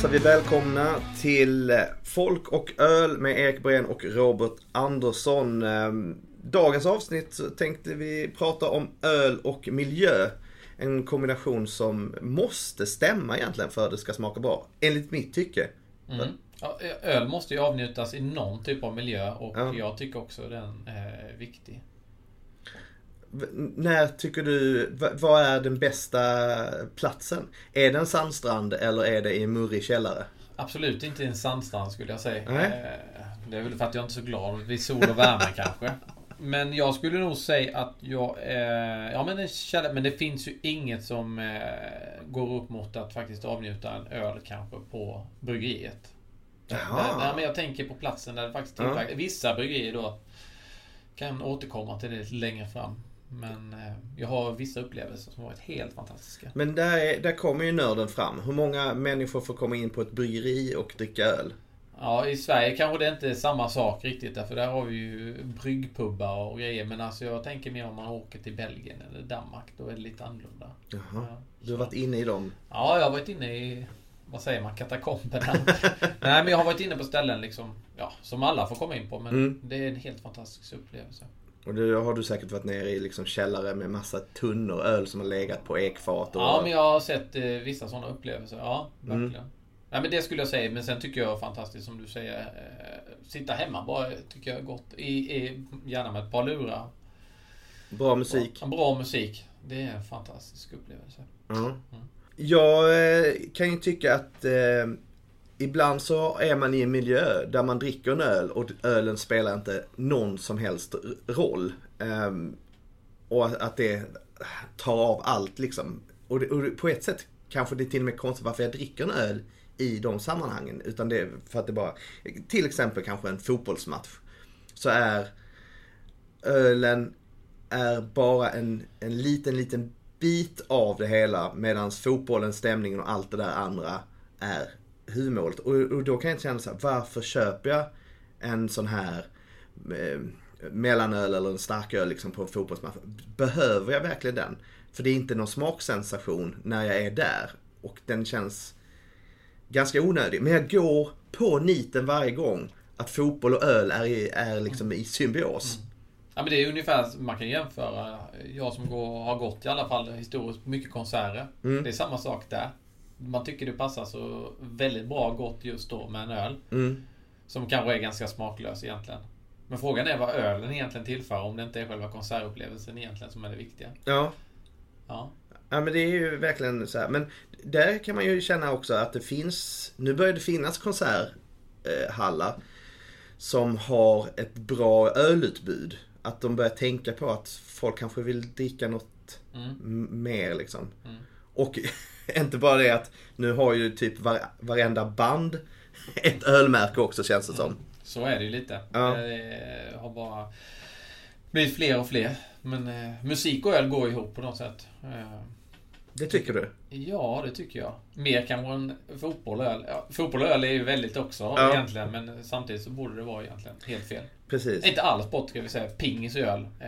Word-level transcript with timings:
hälsar 0.00 0.18
vi 0.18 0.24
välkomna 0.24 0.94
till 1.20 1.72
Folk 2.04 2.48
och 2.48 2.80
öl 2.80 3.18
med 3.18 3.38
Erik 3.38 3.62
Breen 3.62 3.86
och 3.86 4.04
Robert 4.04 4.52
Andersson. 4.72 5.62
Ehm, 5.62 6.16
Dagens 6.42 6.86
avsnitt 6.86 7.40
tänkte 7.58 7.94
vi 7.94 8.30
prata 8.38 8.68
om 8.70 8.88
öl 9.02 9.40
och 9.44 9.68
miljö. 9.68 10.30
En 10.76 11.02
kombination 11.06 11.66
som 11.66 12.14
måste 12.20 12.86
stämma 12.86 13.36
egentligen 13.36 13.70
för 13.70 13.84
att 13.84 13.90
det 13.90 13.98
ska 13.98 14.12
smaka 14.12 14.40
bra. 14.40 14.66
Enligt 14.80 15.10
mitt 15.10 15.34
tycke. 15.34 15.68
Mm. 16.08 16.28
Ja, 16.60 16.78
öl 17.02 17.28
måste 17.28 17.54
ju 17.54 17.60
avnjutas 17.60 18.14
i 18.14 18.20
någon 18.20 18.64
typ 18.64 18.84
av 18.84 18.94
miljö 18.96 19.32
och 19.32 19.58
Ja. 19.58 19.74
jag 19.74 19.96
tycker 19.98 20.18
också 20.18 20.48
den 20.48 20.88
är 20.88 21.36
viktig. 21.38 21.82
När 23.76 24.06
tycker 24.06 24.42
du, 24.42 24.86
vad 25.20 25.42
är 25.42 25.60
den 25.60 25.78
bästa 25.78 26.20
platsen? 26.96 27.48
Är 27.72 27.92
det 27.92 27.98
en 27.98 28.06
sandstrand 28.06 28.72
eller 28.72 29.04
är 29.04 29.22
det 29.22 29.32
i 29.34 29.42
en 29.42 29.52
murrig 29.52 29.84
källare? 29.84 30.24
Absolut 30.56 31.02
inte 31.02 31.24
en 31.24 31.34
sandstrand 31.34 31.92
skulle 31.92 32.12
jag 32.12 32.20
säga. 32.20 32.42
Nej. 32.50 32.64
Eh, 32.64 33.50
Det 33.50 33.56
är 33.56 33.62
väl 33.62 33.74
för 33.74 33.84
att 33.84 33.94
jag 33.94 34.04
inte 34.04 34.12
är 34.12 34.14
så 34.14 34.26
glad 34.26 34.60
vid 34.60 34.82
sol 34.82 35.04
och 35.10 35.18
värme 35.18 35.44
kanske. 35.56 35.90
Men 36.38 36.72
jag 36.72 36.94
skulle 36.94 37.18
nog 37.18 37.36
säga 37.36 37.78
att 37.78 37.94
jag 38.00 38.36
är... 38.42 39.12
Ja 39.12 39.24
men 39.24 39.38
en 39.38 39.48
källa, 39.48 39.92
men 39.92 40.02
det 40.02 40.10
finns 40.10 40.48
ju 40.48 40.58
inget 40.62 41.04
som 41.04 41.38
eh, 41.38 41.60
går 42.26 42.62
upp 42.62 42.68
mot 42.68 42.96
att 42.96 43.12
faktiskt 43.12 43.44
avnjuta 43.44 43.92
en 43.94 44.06
öl 44.06 44.40
kanske 44.44 44.76
på 44.90 45.26
bryggeriet. 45.40 46.14
Där, 46.68 47.32
men 47.34 47.44
jag 47.44 47.54
tänker 47.54 47.84
på 47.84 47.94
platsen 47.94 48.34
där 48.34 48.46
det 48.46 48.52
faktiskt 48.52 48.78
Ja. 48.78 48.84
tillverkas. 48.84 49.18
Vissa 49.18 49.54
bryggerier 49.54 49.92
då 49.92 50.18
kan 51.16 51.42
återkomma 51.42 52.00
till 52.00 52.10
det 52.10 52.30
längre 52.32 52.66
fram. 52.66 53.02
Men 53.32 53.72
eh, 53.72 53.92
jag 54.16 54.28
har 54.28 54.52
vissa 54.52 54.80
upplevelser 54.80 55.32
som 55.32 55.44
varit 55.44 55.58
helt 55.58 55.92
fantastiska. 55.94 56.50
Men 56.54 56.74
där, 56.74 56.98
är, 56.98 57.20
där 57.20 57.36
kommer 57.36 57.64
ju 57.64 57.72
nörden 57.72 58.08
fram. 58.08 58.40
Hur 58.40 58.52
många 58.52 58.94
människor 58.94 59.40
får 59.40 59.54
komma 59.54 59.76
in 59.76 59.90
på 59.90 60.02
ett 60.02 60.12
bryggeri 60.12 60.74
och 60.76 60.94
dricka 60.98 61.22
öl? 61.22 61.52
Ja, 62.02 62.26
i 62.26 62.36
Sverige 62.36 62.76
kanske 62.76 62.98
det 63.04 63.08
inte 63.08 63.30
är 63.30 63.34
samma 63.34 63.68
sak 63.68 64.04
riktigt. 64.04 64.34
Därför 64.34 64.54
där 64.54 64.66
har 64.66 64.84
vi 64.84 64.96
ju 64.96 65.42
bryggpubbar 65.44 66.44
och 66.50 66.58
grejer. 66.58 66.84
Men 66.84 67.00
alltså 67.00 67.24
jag 67.24 67.44
tänker 67.44 67.70
mer 67.70 67.86
om 67.86 67.94
man 67.94 68.08
åker 68.08 68.38
till 68.38 68.56
Belgien 68.56 68.96
eller 69.10 69.22
Danmark. 69.22 69.64
Då 69.76 69.88
är 69.88 69.92
det 69.94 70.00
lite 70.00 70.24
annorlunda. 70.24 70.70
Jaha. 70.88 71.02
Ja, 71.30 71.42
Du 71.60 71.72
har 71.72 71.78
varit 71.78 71.92
inne 71.92 72.16
i 72.18 72.24
dem? 72.24 72.52
Ja, 72.70 72.98
jag 72.98 73.04
har 73.04 73.10
varit 73.10 73.28
inne 73.28 73.54
i... 73.56 73.86
Vad 74.26 74.40
säger 74.40 74.62
man? 74.62 74.74
Katakomberna. 74.76 75.46
Nej, 76.20 76.42
men 76.44 76.46
jag 76.48 76.56
har 76.56 76.64
varit 76.64 76.80
inne 76.80 76.96
på 76.96 77.04
ställen 77.04 77.40
liksom... 77.40 77.74
Ja, 77.96 78.12
som 78.22 78.42
alla 78.42 78.66
får 78.66 78.76
komma 78.76 78.96
in 78.96 79.08
på. 79.08 79.18
Men 79.18 79.34
Mm. 79.34 79.60
det 79.62 79.76
är 79.76 79.88
en 79.88 79.96
helt 79.96 80.20
fantastisk 80.20 80.72
upplevelse. 80.72 81.24
Och 81.66 81.74
då 81.74 82.00
har 82.00 82.14
du 82.14 82.22
säkert 82.22 82.52
varit 82.52 82.64
nere 82.64 82.90
i 82.90 83.00
liksom 83.00 83.24
källare 83.24 83.74
med 83.74 83.90
massa 83.90 84.18
tunnor 84.20 84.80
öl 84.82 85.06
som 85.06 85.20
har 85.20 85.26
legat 85.26 85.64
på 85.64 85.78
ekfat. 85.78 86.36
Och... 86.36 86.42
Ja, 86.42 86.60
men 86.62 86.70
jag 86.70 86.92
har 86.92 87.00
sett 87.00 87.36
eh, 87.36 87.42
vissa 87.44 87.88
sådana 87.88 88.06
upplevelser. 88.08 88.56
Ja, 88.58 88.90
Mm. 89.04 89.22
verkligen. 89.22 89.44
Ja, 89.90 90.00
men 90.00 90.10
det 90.10 90.22
skulle 90.22 90.40
jag 90.40 90.48
säga. 90.48 90.70
Men 90.70 90.84
sen 90.84 91.00
tycker 91.00 91.20
jag 91.20 91.40
fantastiskt 91.40 91.84
som 91.84 91.98
du 92.02 92.08
säger. 92.08 92.38
Eh, 92.40 93.14
sitta 93.28 93.52
hemma 93.52 93.84
bara 93.84 94.10
tycker 94.28 94.50
jag 94.50 94.60
är 94.60 94.64
gott. 94.64 94.84
I, 94.96 95.36
i, 95.36 95.64
gärna 95.86 96.12
med 96.12 96.24
ett 96.24 96.30
par 96.32 96.44
lurar. 96.44 96.88
Bra 97.90 98.14
musik. 98.16 98.58
Ja, 98.60 98.66
bra 98.66 98.98
musik. 98.98 99.44
Det 99.68 99.82
är 99.82 99.94
en 99.96 100.02
fantastisk 100.04 100.72
upplevelse. 100.72 101.22
Ja. 101.48 101.74
Jag 102.36 102.84
eh, 103.18 103.32
kan 103.54 103.70
ju 103.70 103.76
tycka 103.76 104.14
att 104.14 104.44
eh, 104.44 104.52
ibland 105.60 106.02
så 106.02 106.38
är 106.38 106.56
man 106.56 106.74
i 106.74 106.80
en 106.82 106.90
miljö 106.90 107.46
där 107.46 107.62
man 107.62 107.78
dricker 107.78 108.12
en 108.12 108.20
öl 108.20 108.50
och 108.50 108.70
ölen 108.82 109.16
spelar 109.18 109.54
inte 109.54 109.84
någon 109.96 110.38
som 110.38 110.58
helst 110.58 110.94
roll. 111.26 111.72
Ehm, 111.98 112.56
och 113.28 113.46
att- 113.62 113.76
det 113.76 114.02
tar 114.76 114.96
av 114.96 115.20
allt 115.24 115.58
liksom. 115.58 116.00
Och, 116.28 116.40
det, 116.40 116.48
och 116.50 116.76
på 116.76 116.88
ett 116.88 117.04
sätt 117.04 117.26
kanske 117.48 117.74
det 117.74 117.84
är 117.84 117.88
till 117.90 118.00
och 118.00 118.04
med 118.04 118.18
konstigt 118.18 118.46
varför 118.46 118.62
jag 118.62 118.72
dricker 118.72 119.04
en 119.04 119.10
öl 119.10 119.42
i 119.78 119.98
de 119.98 120.20
sammanhangen. 120.20 120.80
Utan 120.80 121.08
det 121.08 121.18
är 121.18 121.30
för 121.48 121.58
att 121.58 121.66
det 121.66 121.72
bara, 121.72 121.94
till 122.48 122.66
exempel 122.66 123.04
kanske 123.04 123.28
en 123.28 123.38
fotbollsmatch. 123.38 124.08
Så 124.74 124.88
är 124.88 125.28
ölen 126.42 127.14
är 127.70 128.00
bara 128.00 128.50
en, 128.50 128.82
en 129.00 129.22
liten, 129.22 129.56
liten 129.56 129.92
bit 130.18 130.60
av 130.68 130.96
det 130.98 131.06
hela 131.06 131.54
medan 131.54 131.90
fotbollen, 131.90 132.52
stämningen 132.52 133.00
och 133.00 133.10
allt 133.10 133.30
det 133.30 133.36
där 133.36 133.52
andra 133.54 134.00
är 134.38 134.79
huvudmålet. 135.10 135.58
Och, 135.58 135.74
och 135.74 136.04
då 136.04 136.16
kan 136.16 136.30
jag 136.30 136.40
känna 136.40 136.58
så 136.58 136.70
här, 136.70 136.78
varför 136.80 137.20
köper 137.20 137.70
jag 137.70 137.84
en 138.40 138.68
sån 138.68 138.86
här 138.86 139.26
eh, 139.90 140.20
mellanöl 140.70 141.34
eller 141.34 141.50
en 141.50 141.58
starköl 141.58 142.08
liksom 142.08 142.30
på 142.30 142.42
en 142.42 142.48
fotbollsmatch? 142.48 142.96
Behöver 143.36 143.92
jag 143.92 144.00
verkligen 144.00 144.36
den? 144.36 144.56
För 144.92 145.02
det 145.02 145.10
är 145.10 145.14
inte 145.14 145.34
någon 145.34 145.46
smaksensation 145.46 146.56
när 146.62 146.84
jag 146.84 146.96
är 146.96 147.10
där 147.10 147.50
och 147.80 148.00
den 148.06 148.24
känns 148.24 148.74
ganska 149.68 150.02
onödig. 150.02 150.42
Men 150.42 150.52
jag 150.52 150.70
går 150.70 151.10
på 151.32 151.58
niten 151.58 152.06
varje 152.06 152.30
gång 152.30 152.72
att 152.96 153.10
fotboll 153.10 153.54
och 153.54 153.62
öl 153.62 153.90
är, 153.90 154.04
i, 154.04 154.28
är 154.28 154.60
liksom 154.60 154.92
i 154.92 155.04
symbios. 155.04 155.78
Ja, 156.34 156.42
men 156.42 156.50
det 156.50 156.64
är 156.64 156.68
ungefär, 156.68 157.06
man 157.18 157.38
kan 157.38 157.48
jämföra. 157.48 158.18
Jag 158.54 158.72
som 158.72 158.86
går, 158.86 159.24
har 159.24 159.36
gått 159.36 159.64
i 159.64 159.68
alla 159.68 159.88
fall 159.88 160.12
historiskt 160.12 160.66
mycket 160.66 160.90
konserter. 160.90 161.46
Mm. 161.64 161.82
Det 161.82 161.90
är 161.90 161.92
samma 161.92 162.18
sak 162.18 162.44
där. 162.48 162.70
Man 163.22 163.44
tycker 163.44 163.66
det 163.66 163.72
passar 163.72 164.04
så 164.04 164.52
väldigt 164.60 165.06
bra 165.06 165.30
gott 165.30 165.64
just 165.64 165.90
då 165.90 166.08
med 166.08 166.22
en 166.22 166.30
öl. 166.30 166.56
Mm. 166.70 167.02
Som 167.46 167.66
kanske 167.66 167.94
är 167.94 167.98
ganska 167.98 168.26
smaklös 168.28 168.84
egentligen. 168.84 169.20
Men 169.68 169.78
frågan 169.78 170.06
är 170.06 170.18
vad 170.18 170.30
ölen 170.30 170.72
egentligen 170.72 171.06
tillför 171.06 171.42
om 171.42 171.56
det 171.56 171.62
inte 171.62 171.80
är 171.80 171.88
själva 171.88 172.12
konsertupplevelsen 172.12 172.98
egentligen 172.98 173.32
som 173.32 173.44
är 173.44 173.50
det 173.50 173.56
viktiga. 173.56 173.88
Ja. 174.04 174.32
Ja. 175.08 175.30
Ja 175.68 175.80
men 175.80 175.92
det 175.92 175.98
är 175.98 176.08
ju 176.08 176.36
verkligen 176.36 176.86
så 176.86 176.98
här. 176.98 177.08
Men 177.08 177.30
där 177.64 178.04
kan 178.04 178.14
man 178.14 178.24
ju 178.24 178.40
känna 178.40 178.72
också 178.72 178.94
att 178.94 179.12
det 179.12 179.20
finns, 179.20 179.92
nu 179.96 180.14
börjar 180.14 180.32
det 180.32 180.40
finnas 180.40 180.78
konserthallar 180.78 182.54
som 183.38 183.76
har 183.76 184.28
ett 184.36 184.54
bra 184.54 185.10
ölutbud. 185.10 185.98
Att 186.22 186.40
de 186.40 186.56
börjar 186.56 186.70
tänka 186.70 187.12
på 187.12 187.30
att 187.30 187.48
folk 187.48 187.98
kanske 187.98 188.22
vill 188.22 188.54
dricka 188.54 188.88
något 188.88 189.06
Mm. 189.54 190.22
mer 190.22 190.54
liksom. 190.54 190.88
Mm. 191.04 191.16
Och 191.54 191.78
inte 192.36 192.58
bara 192.58 192.76
det 192.76 192.90
att 192.90 193.10
nu 193.36 193.52
har 193.52 193.74
ju 193.74 193.90
typ 193.90 194.20
var, 194.20 194.38
varenda 194.60 195.04
band 195.04 195.58
ett 196.22 196.42
ölmärke 196.42 197.00
också 197.00 197.24
känns 197.24 197.46
det 197.46 197.54
som. 197.54 197.76
Så 198.02 198.24
är 198.24 198.38
det 198.38 198.44
ju 198.44 198.50
lite. 198.50 198.80
Ja. 198.92 199.00
Det 199.16 199.96
har 200.00 200.10
bara 200.10 200.46
blivit 201.50 201.76
fler 201.76 201.98
och 201.98 202.08
fler. 202.08 202.34
Men 202.62 202.88
eh, 202.88 203.24
musik 203.24 203.66
och 203.66 203.74
öl 203.74 203.88
går 203.88 204.08
ihop 204.10 204.34
på 204.34 204.40
något 204.40 204.56
sätt. 204.56 204.86
Eh, 205.02 205.40
Det 206.12 206.26
tycker 206.26 206.52
du? 206.52 206.70
Ja, 206.90 207.42
det 207.46 207.54
tycker 207.54 207.78
jag. 207.78 207.92
Mer 208.14 208.46
kanske 208.46 208.72
än 208.72 208.96
fotboll 209.20 209.58
och 209.60 209.66
öl. 209.66 209.84
Ja, 209.88 210.06
fotboll 210.10 210.42
och 210.42 210.48
öl 210.48 210.64
är 210.64 210.68
ju 210.72 210.84
väldigt 210.84 211.16
också 211.16 211.44
Ja. 211.44 211.72
egentligen. 211.74 212.10
Men 212.10 212.44
samtidigt 212.44 212.82
så 212.82 212.90
borde 212.90 213.16
det 213.16 213.22
vara 213.22 213.44
egentligen 213.44 213.76
helt 213.86 214.04
fel. 214.04 214.22
Precis. 214.48 214.84
Inte 214.84 215.02
all 215.02 215.22
sport 215.22 215.50
ska 215.50 215.60
vi 215.60 215.68
säga. 215.68 215.90
Pingis 215.90 216.34
och 216.36 216.40
öl 216.42 216.66
eh, 216.80 216.86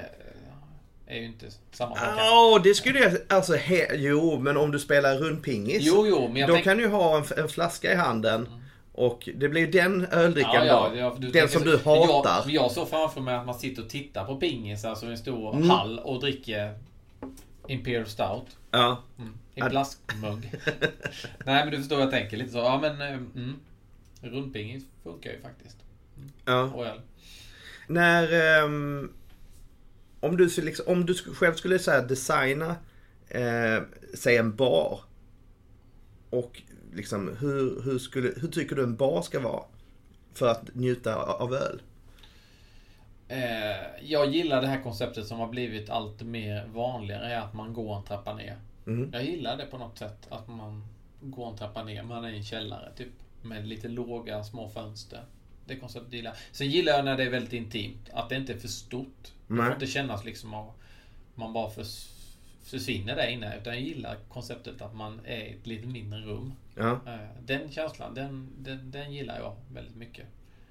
är 1.13 1.21
ju 1.21 1.27
inte 1.27 1.47
samma 1.73 1.95
sak. 1.97 2.09
Ja, 2.17 2.61
det 2.65 2.75
skulle 2.75 2.99
jag, 2.99 3.13
alltså 3.29 3.55
he, 3.55 3.87
jo 3.97 4.39
men 4.39 4.57
om 4.57 4.71
du 4.71 4.79
spelar 4.79 5.17
rundpingis. 5.17 5.79
Jo, 5.81 6.07
jo, 6.09 6.29
men 6.29 6.37
jag 6.37 6.49
Då 6.49 6.55
tänk- 6.55 6.65
kan 6.65 6.77
du 6.79 6.89
ha 6.89 7.17
en, 7.17 7.25
en 7.39 7.49
flaska 7.49 7.93
i 7.93 7.97
handen 7.97 8.49
och 8.93 9.29
det 9.35 9.49
blir 9.49 9.67
den 9.67 10.07
öldrickan 10.11 10.67
Ja, 10.67 10.89
då. 10.93 10.97
ja, 10.99 11.17
den 11.33 11.49
som 11.49 11.63
så- 11.63 11.69
du 11.69 11.77
hatar. 11.77 12.43
Jag, 12.47 12.65
jag 12.65 12.71
såg 12.71 12.89
framför 12.91 13.21
mig 13.21 13.35
att 13.35 13.47
man 13.47 13.55
sitter 13.59 13.83
och 13.83 13.89
tittar 13.91 14.25
på 14.25 14.37
pingis, 14.37 14.85
alltså 14.85 15.07
i 15.07 15.11
en 15.11 15.19
stor 15.19 15.55
Mm. 15.57 15.71
hall 15.71 15.99
och 15.99 16.21
dricker 16.21 16.79
Imperial 17.69 18.07
Stout. 18.07 18.47
Ja. 18.71 19.03
Mm. 19.19 19.35
I 19.55 19.61
plastmugg. 19.61 20.51
Nej 21.45 21.65
men 21.65 21.71
du 21.71 21.77
förstår 21.77 22.01
jag 22.01 22.11
tänker 22.11 22.37
lite 22.37 22.51
så. 22.53 22.59
Ja 22.59 22.79
men... 22.83 23.01
eh, 23.03 23.09
Mm. 23.09 23.55
Rundpingis 24.25 24.85
funkar 25.05 25.31
ju 25.31 25.41
faktiskt. 25.43 25.77
ja. 26.45 26.63
Och 26.63 26.87
öl. 26.87 27.01
När... 27.87 28.63
ehm, 28.65 29.13
om, 30.23 30.37
du, 30.37 30.49
liksom, 30.63 30.85
om 30.89 31.07
du 31.07 31.15
själv 31.15 31.55
skulle 31.55 31.79
så 31.79 32.01
designa, 32.01 32.77
eh, 33.29 33.83
säg 34.15 34.37
en 34.37 34.57
bar. 34.57 35.01
Och 36.31 36.63
liksom 36.95 37.37
hur, 37.41 37.83
hur, 37.83 37.99
skulle, 37.99 38.33
hur 38.37 38.49
tycker 38.49 38.77
du 38.77 38.83
en 38.83 38.97
bar 38.97 39.23
ska 39.23 39.41
vara? 39.41 39.65
För 40.35 40.49
att 40.49 40.75
njuta 40.75 41.17
av 41.17 41.55
öl? 41.55 41.83
Eh, 43.29 44.03
jag 44.03 44.35
gillar 44.35 44.61
det 44.61 44.67
här 44.67 44.83
konceptet 44.83 45.27
som 45.27 45.39
har 45.39 45.49
blivit 45.49 45.91
allt 45.91 46.23
mer 46.23 46.67
vanligare. 46.67 47.33
Är 47.33 47.41
att 47.41 47.55
man 47.55 47.73
går 47.73 47.97
en 47.97 48.05
trappa 48.05 48.35
ner. 48.35 48.57
Mm. 48.87 49.11
Jag 49.13 49.25
gillar 49.25 49.57
det 49.57 49.67
på 49.67 49.79
något 49.79 49.99
sätt. 49.99 50.27
Att 50.29 50.49
man 50.49 50.85
går 51.21 51.51
en 51.51 51.57
trappa 51.57 51.85
ner. 51.85 52.03
Man 52.03 52.25
är 52.25 52.31
i 52.31 52.37
en 52.37 52.45
källare 52.45 52.93
typ. 52.97 53.13
Med 53.43 53.67
lite 53.67 53.89
låga 53.89 54.45
små 54.45 54.69
fönster. 54.69 55.25
Det 55.67 55.77
konceptet 55.77 56.13
gillar 56.13 56.31
jag. 56.31 56.39
Sen 56.53 56.71
gillar 56.71 56.93
jag 56.93 57.05
när 57.05 57.17
det 57.17 57.25
är 57.25 57.31
väldigt 57.31 57.53
intimt. 57.53 58.11
Att 58.13 58.29
det 58.29 58.37
inte 58.37 58.53
är 58.53 58.59
för 58.59 58.69
stort. 58.69 59.33
Det 59.53 59.59
Nej. 59.59 59.67
får 59.67 59.75
inte 59.75 59.87
kännas 59.87 60.25
liksom 60.25 60.55
att 60.55 60.75
man 61.35 61.53
bara 61.53 61.71
förs 61.71 62.09
försvinner 62.63 63.17
där 63.17 63.27
inne. 63.29 63.59
Utan 63.59 63.73
jag 63.73 63.83
gillar 63.83 64.17
konceptet 64.29 64.83
att 64.83 64.95
man 64.95 65.21
är 65.25 65.37
i 65.41 65.51
ett 65.55 65.67
lite 65.67 65.87
mindre 65.87 66.21
rum. 66.21 66.53
Ja. 66.77 67.01
Eh, 67.07 67.17
Den 67.47 67.71
känslan, 67.71 68.15
den, 68.15 68.49
den, 68.59 68.91
den 68.91 69.13
gillar 69.13 69.39
jag 69.39 69.57
väldigt 69.75 69.97
mycket. 69.97 70.27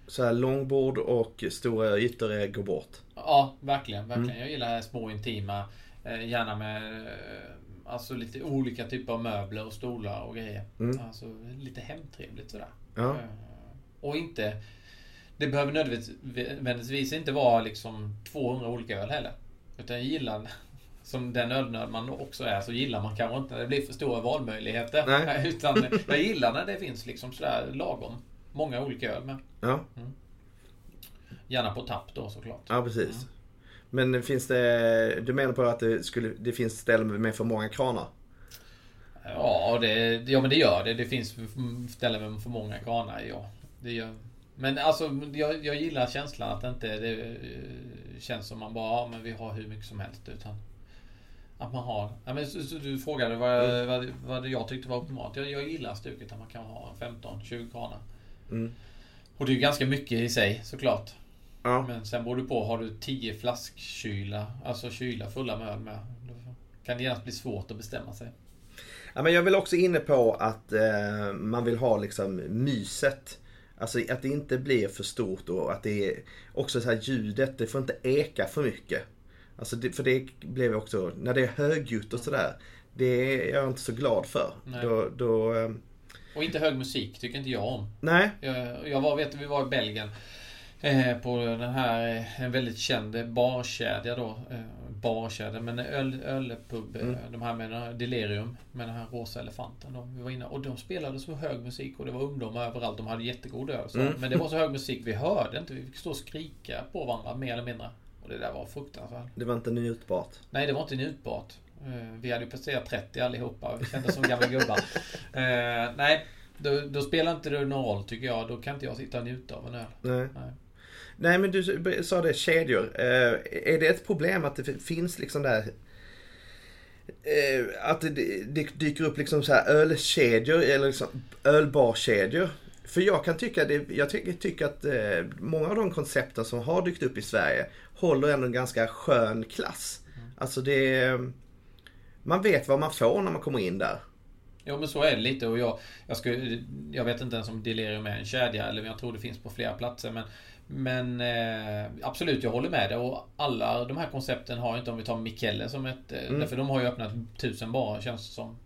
Så 0.07 0.23
här 0.23 0.33
långbord 0.33 0.97
och 0.97 1.43
stora 1.51 1.97
ytor 1.97 2.47
går 2.47 2.63
bort. 2.63 2.97
Ja, 3.15 3.55
verkligen. 3.59 4.07
verkligen. 4.07 4.29
Mm. 4.29 4.39
Jag 4.39 4.51
gillar 4.51 4.81
små 4.81 5.11
intima. 5.11 5.65
eh, 6.03 6.27
Gärna 6.27 6.55
med... 6.55 7.01
eh, 7.07 7.11
Alltså 7.85 8.13
lite 8.13 8.43
olika 8.43 8.87
typer 8.87 9.13
av 9.13 9.23
möbler 9.23 9.65
och 9.65 9.73
stolar 9.73 10.21
och 10.21 10.35
grejer. 10.35 10.63
Mm. 10.79 10.99
Alltså 11.07 11.25
lite 11.59 11.81
hemtrevligt 11.81 12.51
sådär. 12.51 12.67
Ja. 12.95 13.15
Och 14.01 14.17
inte... 14.17 14.61
Det 15.41 15.47
behöver 15.47 15.71
nödvändigtvis 15.71 17.13
inte 17.13 17.31
vara 17.31 17.61
liksom 17.61 18.15
200 18.31 18.67
olika 18.67 18.99
öl 18.99 19.09
heller. 19.09 19.31
Utan 19.77 20.03
gillar, 20.03 20.47
som 21.03 21.33
den 21.33 21.51
ölnörd 21.51 21.89
man 21.89 22.09
också 22.09 22.43
är, 22.43 22.61
så 22.61 22.71
gillar 22.71 23.01
man 23.01 23.15
kanske 23.15 23.37
inte 23.37 23.53
när 23.53 23.61
det 23.61 23.67
blir 23.67 23.81
för 23.81 23.93
stora 23.93 24.21
valmöjligheter. 24.21 25.03
Nej. 25.07 25.47
Utan 25.49 25.85
jag 26.07 26.19
gillar 26.19 26.53
när 26.53 26.65
det 26.65 26.77
finns 26.77 27.05
liksom 27.05 27.33
sådär 27.33 27.69
lagom 27.73 28.13
många 28.51 28.81
olika 28.81 29.13
öl 29.15 29.23
med. 29.23 29.37
Ja, 29.61 29.79
Gärna 31.47 31.73
på 31.73 31.81
tapp 31.81 32.13
då 32.13 32.29
såklart. 32.29 32.61
ja 32.67 32.83
precis. 32.83 33.25
Men 33.89 34.23
finns 34.23 34.47
det, 34.47 35.21
du 35.21 35.33
menar 35.33 35.53
på 35.53 35.63
att 35.63 35.79
det, 35.79 36.03
skulle, 36.03 36.29
det 36.39 36.51
finns 36.51 36.79
ställen 36.79 37.21
med 37.21 37.35
för 37.35 37.43
många 37.43 37.69
kranar? 37.69 38.07
Ja, 39.23 39.77
det, 39.81 40.13
ja 40.15 40.41
men 40.41 40.49
det 40.49 40.55
gör 40.55 40.83
det. 40.83 40.93
Det 40.93 41.05
finns 41.05 41.35
ställen 41.89 42.33
med 42.33 42.43
för 42.43 42.49
många 42.49 42.79
kranar, 42.79 43.21
ja. 43.29 43.49
Det 43.83 43.91
gör. 43.91 44.15
Men 44.61 44.77
alltså, 44.77 45.19
jag, 45.33 45.65
jag 45.65 45.75
gillar 45.75 46.07
känslan 46.07 46.49
att 46.49 46.61
det 46.61 46.69
inte 46.69 46.97
det 46.97 47.21
eh, 47.21 48.19
känns 48.19 48.47
som 48.47 48.59
man 48.59 48.73
bara, 48.73 48.91
ja 48.91 49.07
men 49.11 49.23
vi 49.23 49.31
har 49.31 49.53
hur 49.53 49.67
mycket 49.67 49.85
som 49.85 49.99
helst. 49.99 50.29
Utan 50.29 50.55
att 51.57 51.73
man 51.73 51.83
har... 51.83 52.11
Ja, 52.25 52.33
men, 52.33 52.45
du 52.81 52.97
frågade 52.97 53.35
vad, 53.35 53.85
vad, 53.85 54.05
vad 54.25 54.47
jag 54.47 54.67
tyckte 54.67 54.89
var 54.89 54.97
optimalt. 54.97 55.35
Jag, 55.35 55.51
jag 55.51 55.69
gillar 55.69 55.95
stuket 55.95 56.31
att 56.31 56.39
man 56.39 56.47
kan 56.47 56.63
ha 56.63 56.93
15-20 56.99 57.71
kranar. 57.71 57.99
Mm. 58.49 58.73
Och 59.37 59.45
det 59.45 59.51
är 59.51 59.53
ju 59.53 59.59
ganska 59.59 59.85
mycket 59.85 60.19
i 60.19 60.29
sig 60.29 60.61
såklart. 60.63 61.11
Ja. 61.63 61.85
Men 61.87 62.05
sen 62.05 62.23
beror 62.23 62.35
det 62.35 62.43
på, 62.43 62.65
har 62.65 62.77
du 62.77 62.97
10 62.99 63.33
flaskkyla, 63.33 64.51
alltså 64.65 64.89
kyla 64.89 65.29
fulla 65.29 65.57
med 65.57 65.67
öl 65.67 65.79
med. 65.79 65.99
Då 66.27 66.33
kan 66.85 66.97
det 66.97 67.03
genast 67.03 67.23
bli 67.23 67.31
svårt 67.31 67.71
att 67.71 67.77
bestämma 67.77 68.13
sig. 68.13 68.27
Ja, 69.13 69.23
men 69.23 69.33
jag 69.33 69.43
vill 69.43 69.55
också 69.55 69.75
inne 69.75 69.99
på 69.99 70.33
att 70.33 70.73
eh, 70.73 71.33
man 71.33 71.65
vill 71.65 71.77
ha 71.77 71.97
liksom 71.97 72.35
myset. 72.35 73.37
Alltså 73.81 73.99
att 74.09 74.21
det 74.21 74.27
inte 74.27 74.57
blir 74.57 74.87
för 74.87 75.03
stort 75.03 75.49
och 75.49 75.71
att 75.71 75.83
det 75.83 76.09
är 76.09 76.19
också 76.53 76.81
så 76.81 76.89
här 76.89 76.99
ljudet, 77.01 77.57
det 77.57 77.67
får 77.67 77.81
inte 77.81 77.97
eka 78.03 78.45
för 78.45 78.63
mycket. 78.63 79.01
Alltså 79.57 79.75
det, 79.75 79.91
för 79.91 80.03
det 80.03 80.27
blev 80.39 80.75
också, 80.75 81.11
när 81.17 81.33
det 81.33 81.41
är 81.41 81.47
högljutt 81.47 82.13
och 82.13 82.19
sådär, 82.19 82.53
det 82.93 83.05
är 83.05 83.53
jag 83.55 83.67
inte 83.67 83.81
så 83.81 83.91
glad 83.91 84.25
för. 84.25 84.53
Nej. 84.65 84.79
Då, 84.85 85.09
då, 85.15 85.55
eh, 85.55 85.71
Och 86.35 86.43
inte 86.43 86.59
hög 86.59 86.75
musik 86.75 87.19
tycker 87.19 87.37
inte 87.37 87.49
jag 87.49 87.63
om. 87.63 87.91
nej, 88.01 88.29
Jag, 88.41 88.89
jag 88.89 89.01
var, 89.01 89.15
vet 89.15 89.35
vi 89.35 89.45
var 89.45 89.67
i 89.67 89.69
Belgien. 89.69 90.09
Eh, 90.81 91.17
på 91.17 91.37
den 91.45 91.59
här, 91.73 92.15
eh, 92.17 92.41
en 92.41 92.51
väldigt 92.51 92.77
känd 92.77 93.29
barkedja 93.29 94.15
då. 94.15 94.39
Eh, 94.51 94.59
barkedja, 95.01 95.61
men 95.61 95.79
öl, 95.79 96.21
ölpub. 96.23 96.95
eh, 96.95 97.01
Mm. 97.01 97.15
De 97.31 97.41
här 97.41 97.53
med 97.53 97.95
Delirium. 97.95 98.57
Med 98.71 98.87
den 98.87 98.95
här 98.95 99.05
rosa 99.11 99.39
elefanten. 99.39 99.93
Då. 99.93 100.01
Vi 100.15 100.21
var 100.23 100.29
inne 100.31 100.45
och 100.45 100.61
de 100.61 100.77
spelade 100.77 101.19
så 101.19 101.33
hög 101.33 101.59
musik 101.59 101.99
och 101.99 102.05
det 102.05 102.11
var 102.11 102.21
ungdomar 102.21 102.65
överallt. 102.67 102.97
De 102.97 103.07
hade 103.07 103.23
jättegod 103.23 103.69
öl. 103.69 103.87
Mm. 103.95 104.13
Men 104.17 104.29
det 104.29 104.37
var 104.37 104.47
så 104.47 104.55
hög 104.57 104.71
musik, 104.71 105.01
vi 105.05 105.13
hörde 105.13 105.59
inte. 105.59 105.73
Vi 105.73 105.85
fick 105.85 105.95
stå 105.95 106.09
och 106.09 106.15
skrika 106.17 106.83
på 106.91 107.05
varandra 107.05 107.35
mer 107.35 107.53
eller 107.53 107.63
mindre. 107.63 107.89
Och 108.23 108.29
det 108.29 108.37
där 108.37 108.53
var 108.53 108.65
fruktansvärt. 108.65 109.27
det 109.35 109.45
var 109.45 109.53
inte 109.55 109.71
njutbart. 109.71 110.35
Nej, 110.49 110.67
det 110.67 110.73
var 110.73 110.81
inte 110.81 110.95
njutbart. 110.95 111.53
Eh, 111.85 111.91
Vi 112.21 112.31
hade 112.31 112.43
ju 112.45 112.51
passerat 112.51 112.85
30 112.85 113.19
allihopa. 113.19 113.77
Vi 113.79 113.85
kändes 113.85 114.13
som 114.15 114.23
gamla 114.23 114.47
gubbar. 114.47 114.79
Eh, 115.33 115.91
nej, 115.97 116.25
då, 116.57 116.81
då 116.89 117.01
spelar 117.01 117.35
inte 117.35 117.49
det 117.49 117.65
någon 117.65 117.85
roll 117.85 118.03
tycker 118.03 118.25
jag. 118.27 118.47
Då 118.47 118.57
kan 118.57 118.73
inte 118.73 118.85
jag 118.85 118.97
sitta 118.97 119.17
och 119.19 119.25
njuta 119.25 119.55
av 119.55 119.67
en 119.67 119.75
öl. 119.75 119.85
Nej. 120.01 120.27
Nej. 120.35 120.51
Nej 121.21 121.37
men 121.37 121.51
du 121.51 121.63
sa 122.03 122.21
det, 122.21 122.33
kedjor. 122.33 122.91
Eh, 122.95 123.33
är 123.73 123.79
det 123.79 123.87
ett 123.87 124.07
problem 124.07 124.45
att 124.45 124.55
det 124.55 124.81
finns 124.81 125.19
liksom 125.19 125.41
där 125.41 125.63
eh, 127.23 127.65
att 127.91 128.01
det, 128.01 128.43
det 128.43 128.79
dyker 128.79 129.03
upp 129.03 129.17
liksom 129.17 129.43
så 129.43 129.53
här 129.53 129.65
ölkedjor 129.65 130.61
eller 130.61 130.87
liksom 130.87 131.07
ölbarkedjor. 131.43 132.49
För 132.83 133.01
jag 133.01 133.25
kan 133.25 133.37
tycka, 133.37 133.65
det, 133.65 133.89
jag 133.89 134.09
tycker, 134.09 134.33
tycker 134.33 134.65
att 134.65 134.85
eh, 134.85 135.25
många 135.39 135.67
av 135.67 135.75
de 135.75 135.91
koncepten 135.91 136.45
som 136.45 136.59
har 136.59 136.81
dykt 136.81 137.03
upp 137.03 137.17
i 137.17 137.21
Sverige 137.21 137.65
håller 137.95 138.27
ändå 138.27 138.45
en 138.45 138.51
ganska 138.51 138.87
skön 138.87 139.43
klass. 139.43 140.01
Alltså 140.37 140.61
det... 140.61 141.19
Man 142.23 142.41
vet 142.41 142.67
vad 142.67 142.79
man 142.79 142.93
får 142.93 143.21
när 143.21 143.31
man 143.31 143.41
kommer 143.41 143.59
in 143.59 143.77
där. 143.77 143.99
Jo 144.65 144.77
men 144.77 144.87
så 144.87 145.03
är 145.03 145.15
det 145.15 145.21
lite 145.21 145.47
och 145.47 145.59
jag, 145.59 145.79
jag, 146.07 146.17
skulle, 146.17 146.63
jag 146.91 147.05
vet 147.05 147.21
inte 147.21 147.35
ens 147.35 147.49
om 147.49 147.63
Delirium 147.63 148.05
är 148.05 148.17
en 148.17 148.25
kedja 148.25 148.65
eller 148.65 148.85
jag 148.85 148.97
tror 148.99 149.13
det 149.13 149.19
finns 149.19 149.37
på 149.37 149.49
flera 149.49 149.73
platser 149.73 150.11
men 150.11 150.23
men 150.73 151.21
eh, 151.21 151.91
absolut, 152.01 152.43
jag 152.43 152.51
håller 152.51 152.69
med 152.69 152.89
dig. 152.89 152.97
Och 152.97 153.27
alla 153.37 153.85
de 153.85 153.97
här 153.97 154.07
koncepten 154.11 154.57
har 154.59 154.77
inte, 154.77 154.91
om 154.91 154.97
vi 154.97 155.03
tar 155.03 155.17
Michele 155.17 155.69
som 155.69 155.85
ett... 155.85 156.11
Eh, 156.11 156.19
Mm. 156.27 156.39
Därför 156.39 156.57
de 156.57 156.69
har 156.69 156.81
ju 156.81 156.87
öppnat 156.87 157.11
tusen 157.37 157.71
barer 157.71 158.01
känns 158.01 158.27
det 158.29 158.33
som. 158.33 158.57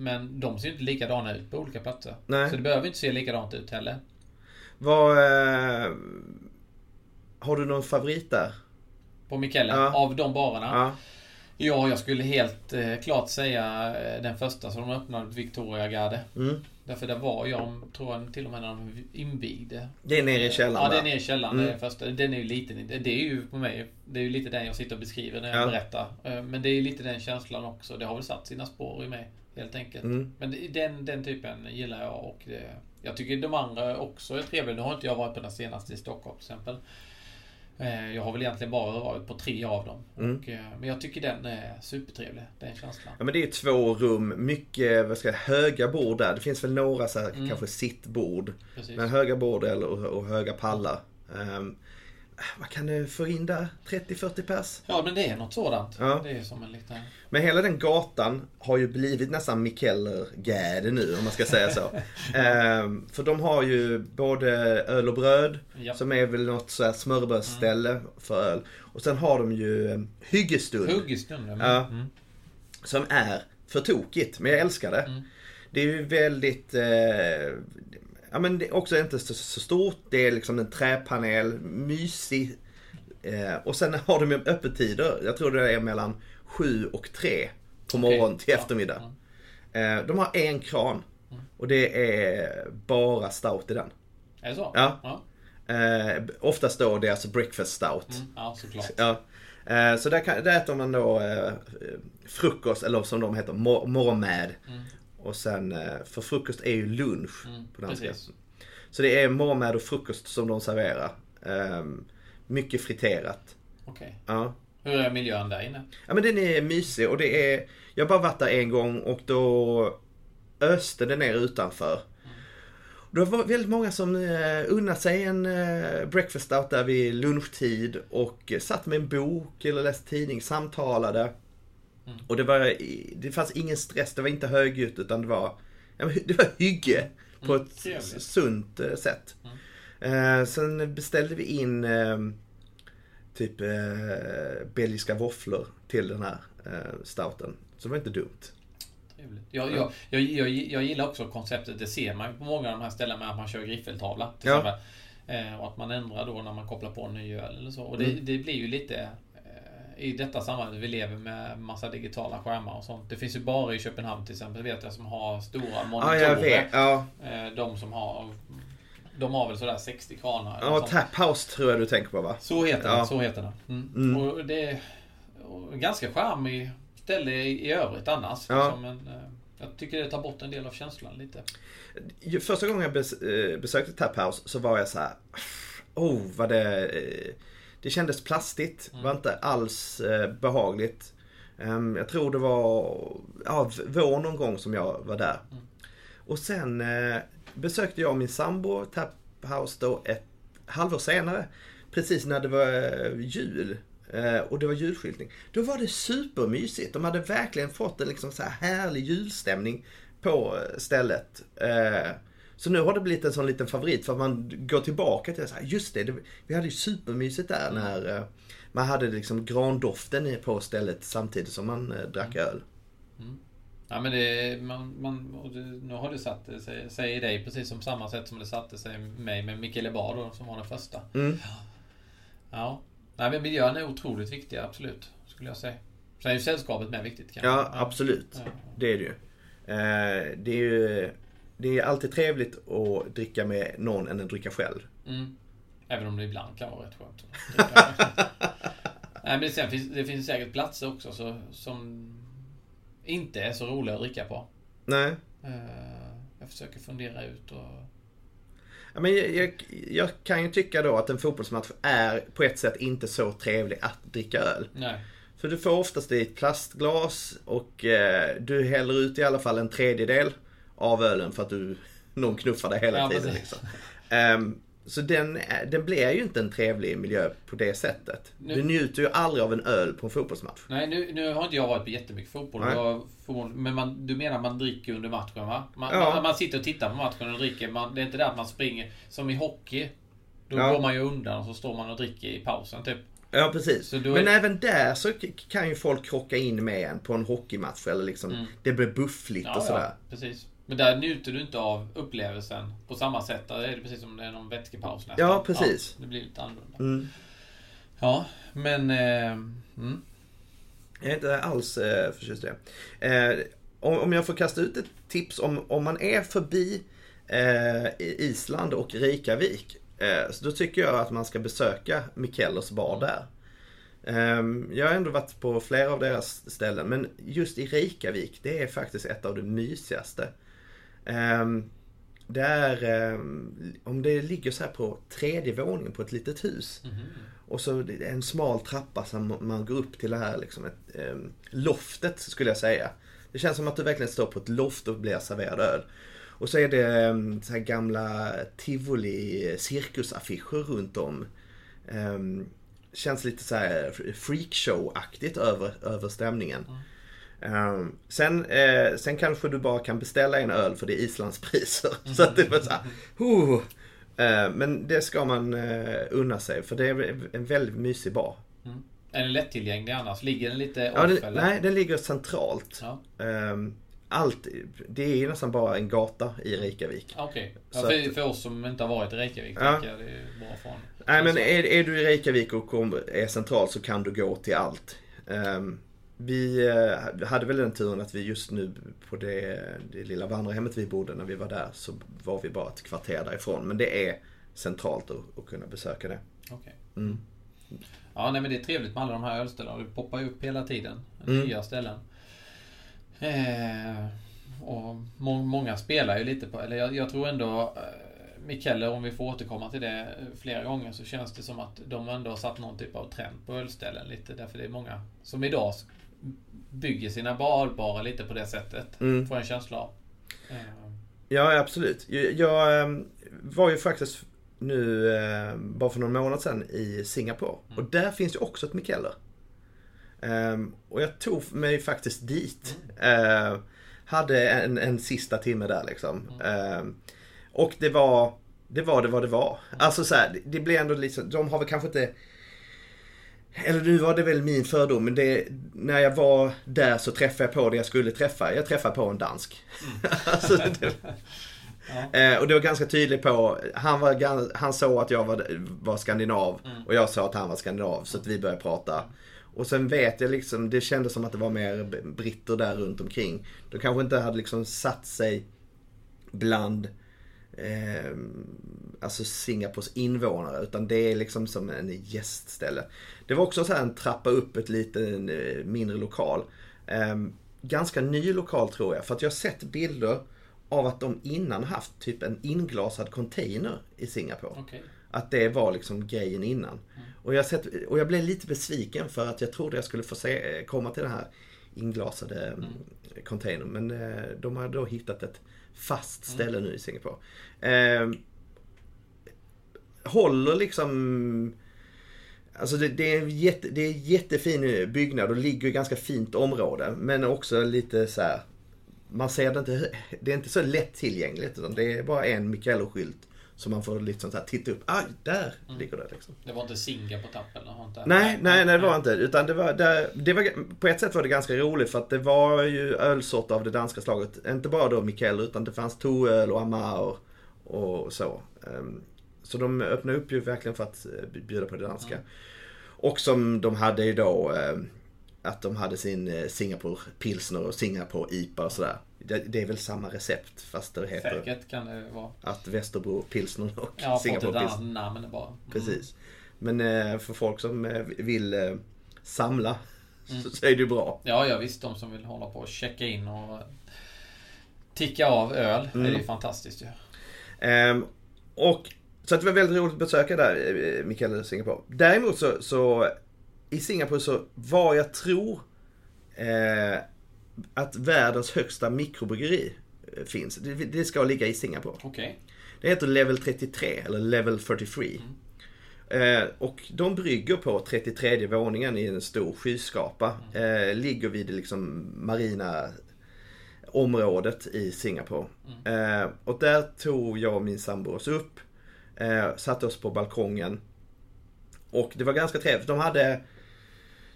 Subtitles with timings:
[0.00, 2.14] Men de ser ju inte likadana ut på olika platser.
[2.26, 2.50] Nej.
[2.50, 3.96] Så det behöver inte se likadant ut heller.
[4.78, 5.10] Vad...
[5.18, 5.90] Eh,
[7.38, 8.52] har du någon favorit där?
[9.28, 9.96] På Michele, Ja.
[9.96, 10.66] av de barerna.
[10.66, 10.92] Ja.
[11.58, 16.20] Ja, jag skulle helt eh, klart säga eh, den första som de öppnade, Victoria Garde.
[16.36, 16.64] Mm.
[16.84, 19.88] Därför där var jag, tror jag till och med när de invigde.
[20.02, 21.54] Det är nere i källaren Ja, det är nere i källaren.
[21.54, 21.66] Mm.
[21.66, 22.06] Det är första.
[22.06, 22.86] Den är ju liten.
[22.88, 25.48] Det är ju på mig, det är ju lite den jag sitter och beskriver när
[25.48, 25.66] jag Ja.
[25.66, 26.06] berättar.
[26.24, 27.96] Eh, Men det är ju lite den känslan också.
[27.96, 30.04] Det har väl satt sina spår i mig, helt enkelt.
[30.04, 30.32] Mm.
[30.38, 32.62] Men det- den, den typen gillar jag och det,
[33.02, 34.76] jag tycker de andra också är trevliga.
[34.76, 36.76] Nu har inte jag varit på den senaste i Stockholm till exempel.
[37.78, 39.98] Eh, Jag har väl egentligen bara varit på tre av dem.
[40.18, 40.36] Mm.
[40.38, 43.14] Och, eh, men jag tycker den är supertrevlig, den känslan.
[43.18, 46.34] Ja men det är två rum, mycket vad ska jag, höga bord där.
[46.34, 47.48] Det finns väl några så här, Mm.
[47.48, 48.52] kanske sittbord.
[48.74, 48.96] Precis.
[48.96, 51.00] Men höga bord och, och höga pallar.
[51.40, 51.76] Ehm,
[52.58, 53.68] vad kan du få in där?
[53.88, 54.82] 30-40 pers?
[54.86, 55.96] Ja, men det är något sådant.
[55.98, 56.20] Ja.
[56.24, 56.96] Det är som en liten...
[57.30, 61.70] Men hela den gatan har ju blivit nästan Mikkeller Gärde nu om man ska säga
[61.70, 61.90] så.
[62.34, 64.50] Ehm, för de har ju både
[64.82, 65.58] öl och bröd.
[65.76, 65.94] Ja.
[65.94, 68.60] Som är väl något så här smörgåsställe för öl.
[68.78, 70.90] Och sen har de ju Hyggestund.
[70.90, 71.48] Huggestund.
[71.60, 71.86] Ja.
[71.86, 72.06] Mm.
[72.84, 75.02] Som är för tokigt, men jag älskar det.
[75.02, 75.22] Mm.
[75.70, 77.52] Det är ju väldigt, eh,
[78.36, 79.96] ja men det är också inte så, så stort.
[80.10, 82.58] Det är liksom en träpanel, mysig.
[83.22, 87.48] Eh, och sen har de öppettider, jag tror det är mellan 7 och 3
[87.90, 89.12] på morgon till Ja, eftermiddag.
[89.72, 91.02] Eh, de har en kran.
[91.56, 93.90] Och det är bara stout i den.
[94.42, 94.70] Är det så?
[94.74, 95.00] Ja.
[95.02, 95.22] Ja,
[95.74, 98.08] Eh, oftast då det är alltså breakfast stout.
[98.16, 98.26] mm.
[98.36, 98.90] ja såklart.
[98.96, 99.20] Ja.
[99.74, 101.52] Eh, Så där, kan, där äter man då eh,
[102.26, 104.50] frukost, eller som de heter, mor- morgonmad.
[104.68, 104.80] Mm.
[105.26, 108.06] Och sen eh, för frukost är ju lunch Mm, på danska.
[108.06, 108.30] precis.
[108.90, 111.10] Så det är morgonmad och frukost som de serverar.
[111.42, 112.04] Ehm,
[112.46, 113.56] mycket friterat.
[113.84, 114.18] Okej.
[114.26, 114.54] Ja.
[114.82, 115.82] Hur är miljön där inne?
[116.06, 119.00] ja men den är mysig och det är, jag har bara varit där en gång
[119.00, 119.98] och då
[120.60, 122.00] öste det ner utanför.
[123.10, 127.96] Det var väldigt många som eh, unnade sig en eh, breakfast out där vid lunchtid
[128.10, 131.32] och satt med en bok eller läste tidning, samtalade.
[132.06, 132.18] Mm.
[132.26, 132.74] Och det var,
[133.16, 135.54] det fanns ingen stress, det var inte högljutt utan det var,
[136.24, 137.08] det var hygge
[137.40, 138.22] på Mm, ett trevligt.
[138.22, 139.34] sunt eh, sätt.
[140.00, 142.18] Eh, sen beställde vi in eh,
[143.34, 143.66] typ eh,
[144.74, 146.36] belgiska våfflor till den här
[146.66, 146.72] eh,
[147.04, 147.56] stouten.
[147.78, 148.28] Så det var inte dumt.
[149.50, 152.82] Jag, jag, jag, jag, jag gillar också konceptet, det ser man på många av de
[152.84, 154.32] här ställena med att man kör griffeltavla.
[154.40, 154.78] Till Ja.
[155.60, 157.82] och att man ändrar då när man kopplar på en ny öl eller så.
[157.82, 158.24] Och det, Mm.
[158.24, 159.08] det blir ju lite
[159.98, 163.08] i detta samhälle vi lever med massa digitala skärmar och sånt.
[163.10, 166.20] Det finns ju bara i Köpenhamn till exempel vet jag som har stora Ja, monitorer.
[166.22, 166.66] jag vet.
[166.72, 168.34] Ja, Eh, de som har
[169.18, 170.90] De har väl sådär 60 kranar ja sånt.
[170.90, 172.36] Tap House tror jag du tänker på va?
[172.40, 172.96] Så heter Ja.
[172.96, 173.06] den.
[173.06, 173.52] Så heter den.
[173.68, 173.92] Mm.
[173.96, 174.16] Mm.
[174.22, 174.78] Och det är
[175.74, 176.70] ganska charmig
[177.04, 178.38] ställe i, övrigt annars.
[178.48, 178.70] Ja.
[178.70, 179.22] Som en, eh,
[179.58, 181.42] jag tycker det tar bort en del av känslan lite.
[182.40, 185.10] Första gången jag eh, besökte Tap House så var jag så här.
[185.94, 186.90] Oh, vad det...
[187.86, 188.90] eh, Det kändes plastigt.
[188.92, 189.04] Mm.
[189.04, 191.12] var inte alls eh, behagligt.
[191.58, 193.10] Ehm, jag tror det var
[193.44, 195.38] ja, vår någon gång som jag var där.
[195.50, 195.62] Mm.
[196.26, 197.16] Och sen eh,
[197.54, 199.10] besökte jag och min sambo Tap
[199.42, 200.24] House då ett
[200.66, 201.48] halvår senare.
[201.90, 203.78] Precis när det var eh, jul.
[204.12, 205.30] Eh, och det var julskyltning.
[205.52, 206.92] Då var det supermysigt.
[206.92, 209.86] De hade verkligen fått en liksom så här härlig julstämning
[210.22, 211.42] på eh, stället.
[212.56, 215.48] Så nu har det blivit en sån liten favorit för att man går tillbaka till
[215.48, 216.14] så här, just det, det
[216.46, 218.24] vi hade ju supermysigt där när eh,
[218.72, 222.62] man hade liksom grandoften på stället samtidigt som man eh, drack öl.
[223.88, 227.68] Ja men det, man, man, det, nu har det satt sig, sig i dig precis
[227.68, 230.66] som samma sätt som det satte sig i mig med Michele Bar som var den
[230.66, 231.00] första.
[231.14, 231.38] Mm.
[232.50, 232.80] Ja.
[233.16, 235.10] Nej men miljön är otroligt viktig, absolut.
[235.26, 235.74] Skulle jag säga.
[236.22, 237.48] Sen är ju sällskapet med viktigt kanske.
[237.48, 238.40] Ja, absolut.
[238.44, 238.50] Ja.
[238.76, 239.14] Det är det ju.
[239.66, 241.10] Eh, det är ju
[241.56, 244.80] det är alltid trevligt att dricka med någon än att dricka själv.
[245.06, 245.36] Mm.
[245.88, 247.24] Även om det ibland kan vara rätt skönt.
[249.24, 252.08] Nej men sen finns, det finns säkert platser också så, som
[253.04, 254.46] inte är så roliga att dricka på.
[254.84, 255.16] Nej.
[255.42, 255.50] Eh,
[256.40, 257.82] Jag försöker fundera ut och...
[258.94, 259.52] Ja, men jag, jag,
[259.90, 263.78] jag kan ju tycka då att en fotbollsmatch är på ett sätt inte så trevlig
[263.82, 264.68] att dricka öl.
[264.72, 265.00] Nej.
[265.36, 269.58] För du får oftast i ett plastglas och eh, du häller ut i alla fall
[269.58, 270.32] en tredjedel
[270.76, 271.76] av ölen för att du,
[272.14, 273.34] någon knuffar dig hela Ja, tiden.
[273.34, 273.58] Liksom.
[274.08, 278.32] Ehm, så den, är- den blir ju inte en trevlig miljö på det sättet.
[278.38, 280.60] Nu- Du njuter ju aldrig av en öl på en fotbollsmatch.
[280.68, 282.62] Nej, nu, nu har inte jag varit på jättemycket fotboll.
[282.74, 283.06] Jag,
[283.54, 285.64] men man, du menar man dricker under matchen va?
[285.76, 286.10] Man, Ja.
[286.14, 287.68] man, man sitter och tittar på matchen och dricker.
[287.68, 289.88] Man, det är inte det att man springer som i hockey.
[290.48, 290.72] Då Ja.
[290.72, 292.98] går man ju undan och så står man och dricker i pausen typ.
[293.30, 293.90] Ja, precis.
[293.90, 295.12] Då Men är- även där så
[295.48, 298.46] kan ju folk krocka in med en på en hockeymatch eller liksom, Mm.
[298.62, 299.90] det blir buffligt och sådär.
[300.10, 300.46] precis.
[300.66, 303.48] Men där njuter du inte av upplevelsen på samma sätt.
[303.48, 305.28] Där är det precis som det är någon vätskepaus nästan.
[305.28, 305.94] Ja, precis.
[305.96, 306.78] Ja, det blir lite annorlunda.
[306.78, 307.08] Mm.
[307.98, 308.90] Ja, men...
[308.90, 309.32] Eh,
[309.76, 310.02] mm.
[311.00, 312.48] Jag är inte alls eh, förtjust i
[313.00, 313.06] det.
[313.06, 313.38] Eh,
[313.80, 316.82] om, om jag får kasta ut ett tips om, om man är förbi
[317.26, 319.76] eh, Island och Reykjavik.
[319.98, 323.26] Eh, så då tycker jag att man ska besöka Mikellers bar där.
[324.02, 328.62] Eh, jag har ändå varit på flera av deras ställen men just i Reykjavik det
[328.62, 330.28] är faktiskt ett av de mysigaste.
[331.06, 331.46] Eh,
[332.26, 333.20] det är, eh,
[333.84, 336.82] om det ligger så här på tredje våningen på ett litet hus.
[336.84, 337.00] Mhm.
[337.48, 341.16] Och så en smal trappa som man går upp till det här liksom ett, eh,
[341.50, 342.90] loftet skulle jag säga.
[343.32, 345.80] Det känns som att du verkligen står på ett loft och blir serverad öl.
[346.38, 351.26] Och så är det så här gamla tivoli cirkusaffischer runt om.
[352.92, 356.64] Känns lite så här freakshow-aktigt över, över stämningen.
[357.40, 361.90] Eh, sen, eh, sen kanske du bara kan beställa en öl för det är islandspriser.
[362.14, 362.80] Så att det var så här,
[363.18, 363.60] "Huh."
[364.16, 368.36] Eh, Men det ska man eh, unna sig för det är en väldigt mysig bar.
[368.64, 368.82] Mm.
[369.12, 370.22] Är den lättillgänglig annars?
[370.22, 371.42] Ligger den lite Ja, off eller?
[371.42, 372.82] nej, den ligger centralt.
[372.82, 373.74] Ja, Ehm,
[374.08, 374.46] Allt,
[374.88, 377.14] det är nästan bara en gata i Reykjavik.
[377.18, 377.54] okej.
[377.72, 379.80] Ja, Så för, för oss som inte har varit i Reykjavik Ja.
[379.84, 380.72] jag det är bra från.
[381.06, 382.74] Nej men är, är du i Reykjavik och
[383.12, 384.96] är central så kan du gå till allt.
[385.26, 385.78] Ehm,
[386.16, 388.72] vi eh, hade väl den turen att vi just nu
[389.08, 389.60] på det,
[389.92, 391.92] det lilla vandrarhemmet vi bodde när vi var där så
[392.24, 393.68] var vi bara ett kvarter därifrån.
[393.68, 394.18] Men det är
[394.54, 396.18] centralt att, att kunna besöka det.
[396.50, 396.74] Okej.
[396.96, 397.18] Mm.
[398.14, 399.78] Ja, nej men det är trevligt med alla de här ölställena.
[399.78, 401.00] Det poppar ju upp hela tiden.
[401.26, 401.46] Mm.
[401.46, 401.98] Nya ställen.
[403.18, 404.06] Eh,
[404.62, 409.02] och må, många spelar ju lite på, eller jag, jag tror ändå eh, Mikkeller, om
[409.02, 410.08] vi får återkomma till det
[410.40, 413.36] flera gånger, så känns det som att de ändå har satt någon typ av trend
[413.46, 414.34] på ölställen lite.
[414.34, 415.74] Därför det är många som idag
[416.70, 419.00] bygger sina barbarer lite på det sättet.
[419.00, 419.26] Mm.
[419.26, 419.90] Får jag en känsla av.
[421.28, 422.06] Ja, absolut.
[422.08, 423.06] Jag, jag ehm,
[423.42, 424.24] var ju faktiskt
[424.58, 427.58] nu, eh, bara för någon månad sedan, i Singapore.
[427.76, 429.12] Och där finns ju också ett Mikkeller.
[430.20, 432.78] Ehm, och jag tog mig faktiskt dit.
[433.00, 433.58] Eh,
[434.04, 436.40] hade en, en sista timme där liksom.
[436.44, 436.96] Ehm,
[437.52, 438.34] och det var,
[438.68, 439.58] det var det vad det var.
[439.78, 442.10] Alltså så här, det, det blir ändå liksom, de har väl kanske inte
[443.64, 447.44] Eller nu var det väl min fördom, men det, när jag var där så träffade
[447.44, 448.54] jag på det jag skulle träffa.
[448.54, 449.64] Jag träffade på en dansk.
[450.24, 450.86] alltså, det,
[452.18, 455.46] eh, och det var ganska tydligt på, han, var, han såg att jag var,
[455.82, 458.04] var skandinav och jag sa att han var skandinav.
[458.04, 459.04] Så att vi började prata.
[459.54, 463.00] Och sen vet jag liksom, det kändes som att det var mer britter där runt
[463.00, 463.46] omkring.
[463.70, 465.44] De kanske inte hade liksom satt sig
[466.30, 466.88] bland
[467.52, 468.10] eh,
[469.00, 470.62] alltså Singapores invånare.
[470.62, 472.84] Utan det är liksom som en gästställe.
[473.26, 476.44] Det var också så här en trappa upp ett lite eh, mindre lokal.
[476.86, 477.16] Eh,
[477.62, 479.04] ganska ny lokal tror jag.
[479.04, 480.20] För att jag har sett bilder
[480.68, 484.52] av att de innan haft typ en inglasad container i Singapore.
[484.56, 484.82] Okej.
[485.10, 486.78] Att det var liksom grejen innan.
[487.22, 490.14] Och, jag sett, och jag blev lite besviken för att jag trodde jag skulle få
[490.14, 491.26] se, komma till den här
[491.74, 492.64] inglasade mm.
[493.24, 493.68] containern.
[493.68, 495.40] Men eh, de har då hittat ett
[495.74, 497.14] fast ställe nu i Singapore.
[500.06, 501.52] Håller liksom
[502.58, 505.96] Alltså det, det, är en jätte, det är en jättefin byggnad och ligger i ganska
[505.96, 506.94] fint område.
[506.96, 508.40] Men också lite så här.
[509.08, 511.58] Man ser det inte, det är inte så lätt tillgängligt.
[511.58, 513.28] Utan det är bara en Michello-skylt.
[513.56, 514.82] Så man får liksom så här titta upp.
[514.86, 516.34] Ah, där ligger det liksom.
[516.44, 517.62] Det var inte Singa på tappen?
[517.86, 518.06] Inte...
[518.06, 519.10] Nej, nej, nej, det var inte.
[519.10, 522.10] Utan det var, det, det var, på ett sätt var det ganska roligt för att
[522.10, 524.46] det var ju ölsort av det danska slaget.
[524.46, 527.18] Inte bara då Mikkel utan det fanns Toöl och Amar och,
[527.64, 528.42] och så.
[529.46, 532.14] Så de öppnade upp ju verkligen för att eh, bjuda på det danska.
[532.14, 532.26] Mm.
[532.98, 534.78] Och som de hade ju då eh,
[535.42, 538.98] att de hade sin eh, Singapore pilsner och Singapore IPA och sådär.
[539.18, 542.30] Det, är väl samma recept fast det heter Säkert kan det vara.
[542.40, 544.86] att Västerbro pilsner och ett Singapore pilsner.
[544.86, 545.46] namn bara.
[545.46, 545.58] Mm.
[545.72, 546.14] Precis.
[546.58, 546.78] Men
[547.20, 548.78] för folk som vill
[549.22, 549.76] samla
[550.30, 550.42] Mm.
[550.42, 551.20] så, är det ju bra.
[551.22, 551.82] Ja, ja visst.
[551.82, 553.60] De som vill hålla på och checka in och
[554.94, 555.88] ticka av öl.
[555.94, 556.12] Mm.
[556.12, 556.86] Det är fantastiskt ju.
[557.60, 558.06] Ehm,
[558.54, 558.94] och
[559.26, 561.78] så att det var väldigt roligt att besöka där, eh, Mikael Singapore.
[561.88, 563.08] Däremot så, så
[563.70, 565.60] i Singapore så var jag tror
[566.34, 566.98] eh,
[567.74, 569.72] att världens högsta mikrobryggeri
[570.16, 570.56] eh, finns.
[570.56, 571.96] Det, det ska ligga i Singapore.
[572.02, 572.38] Okej.
[572.80, 575.20] Det heter Level 33 eller Level 33.
[576.08, 580.38] Eh, och de brygger på 33 våningen i en stor skyskrapa.
[580.52, 582.88] Eh, ligger vid liksom marina
[583.86, 585.46] området i Singapore.
[585.84, 588.60] Eh, och där tog jag och min sambo oss upp.
[589.16, 590.80] Eh, satte oss på balkongen.
[591.90, 592.86] Och det var ganska trevligt.
[592.86, 593.40] De hade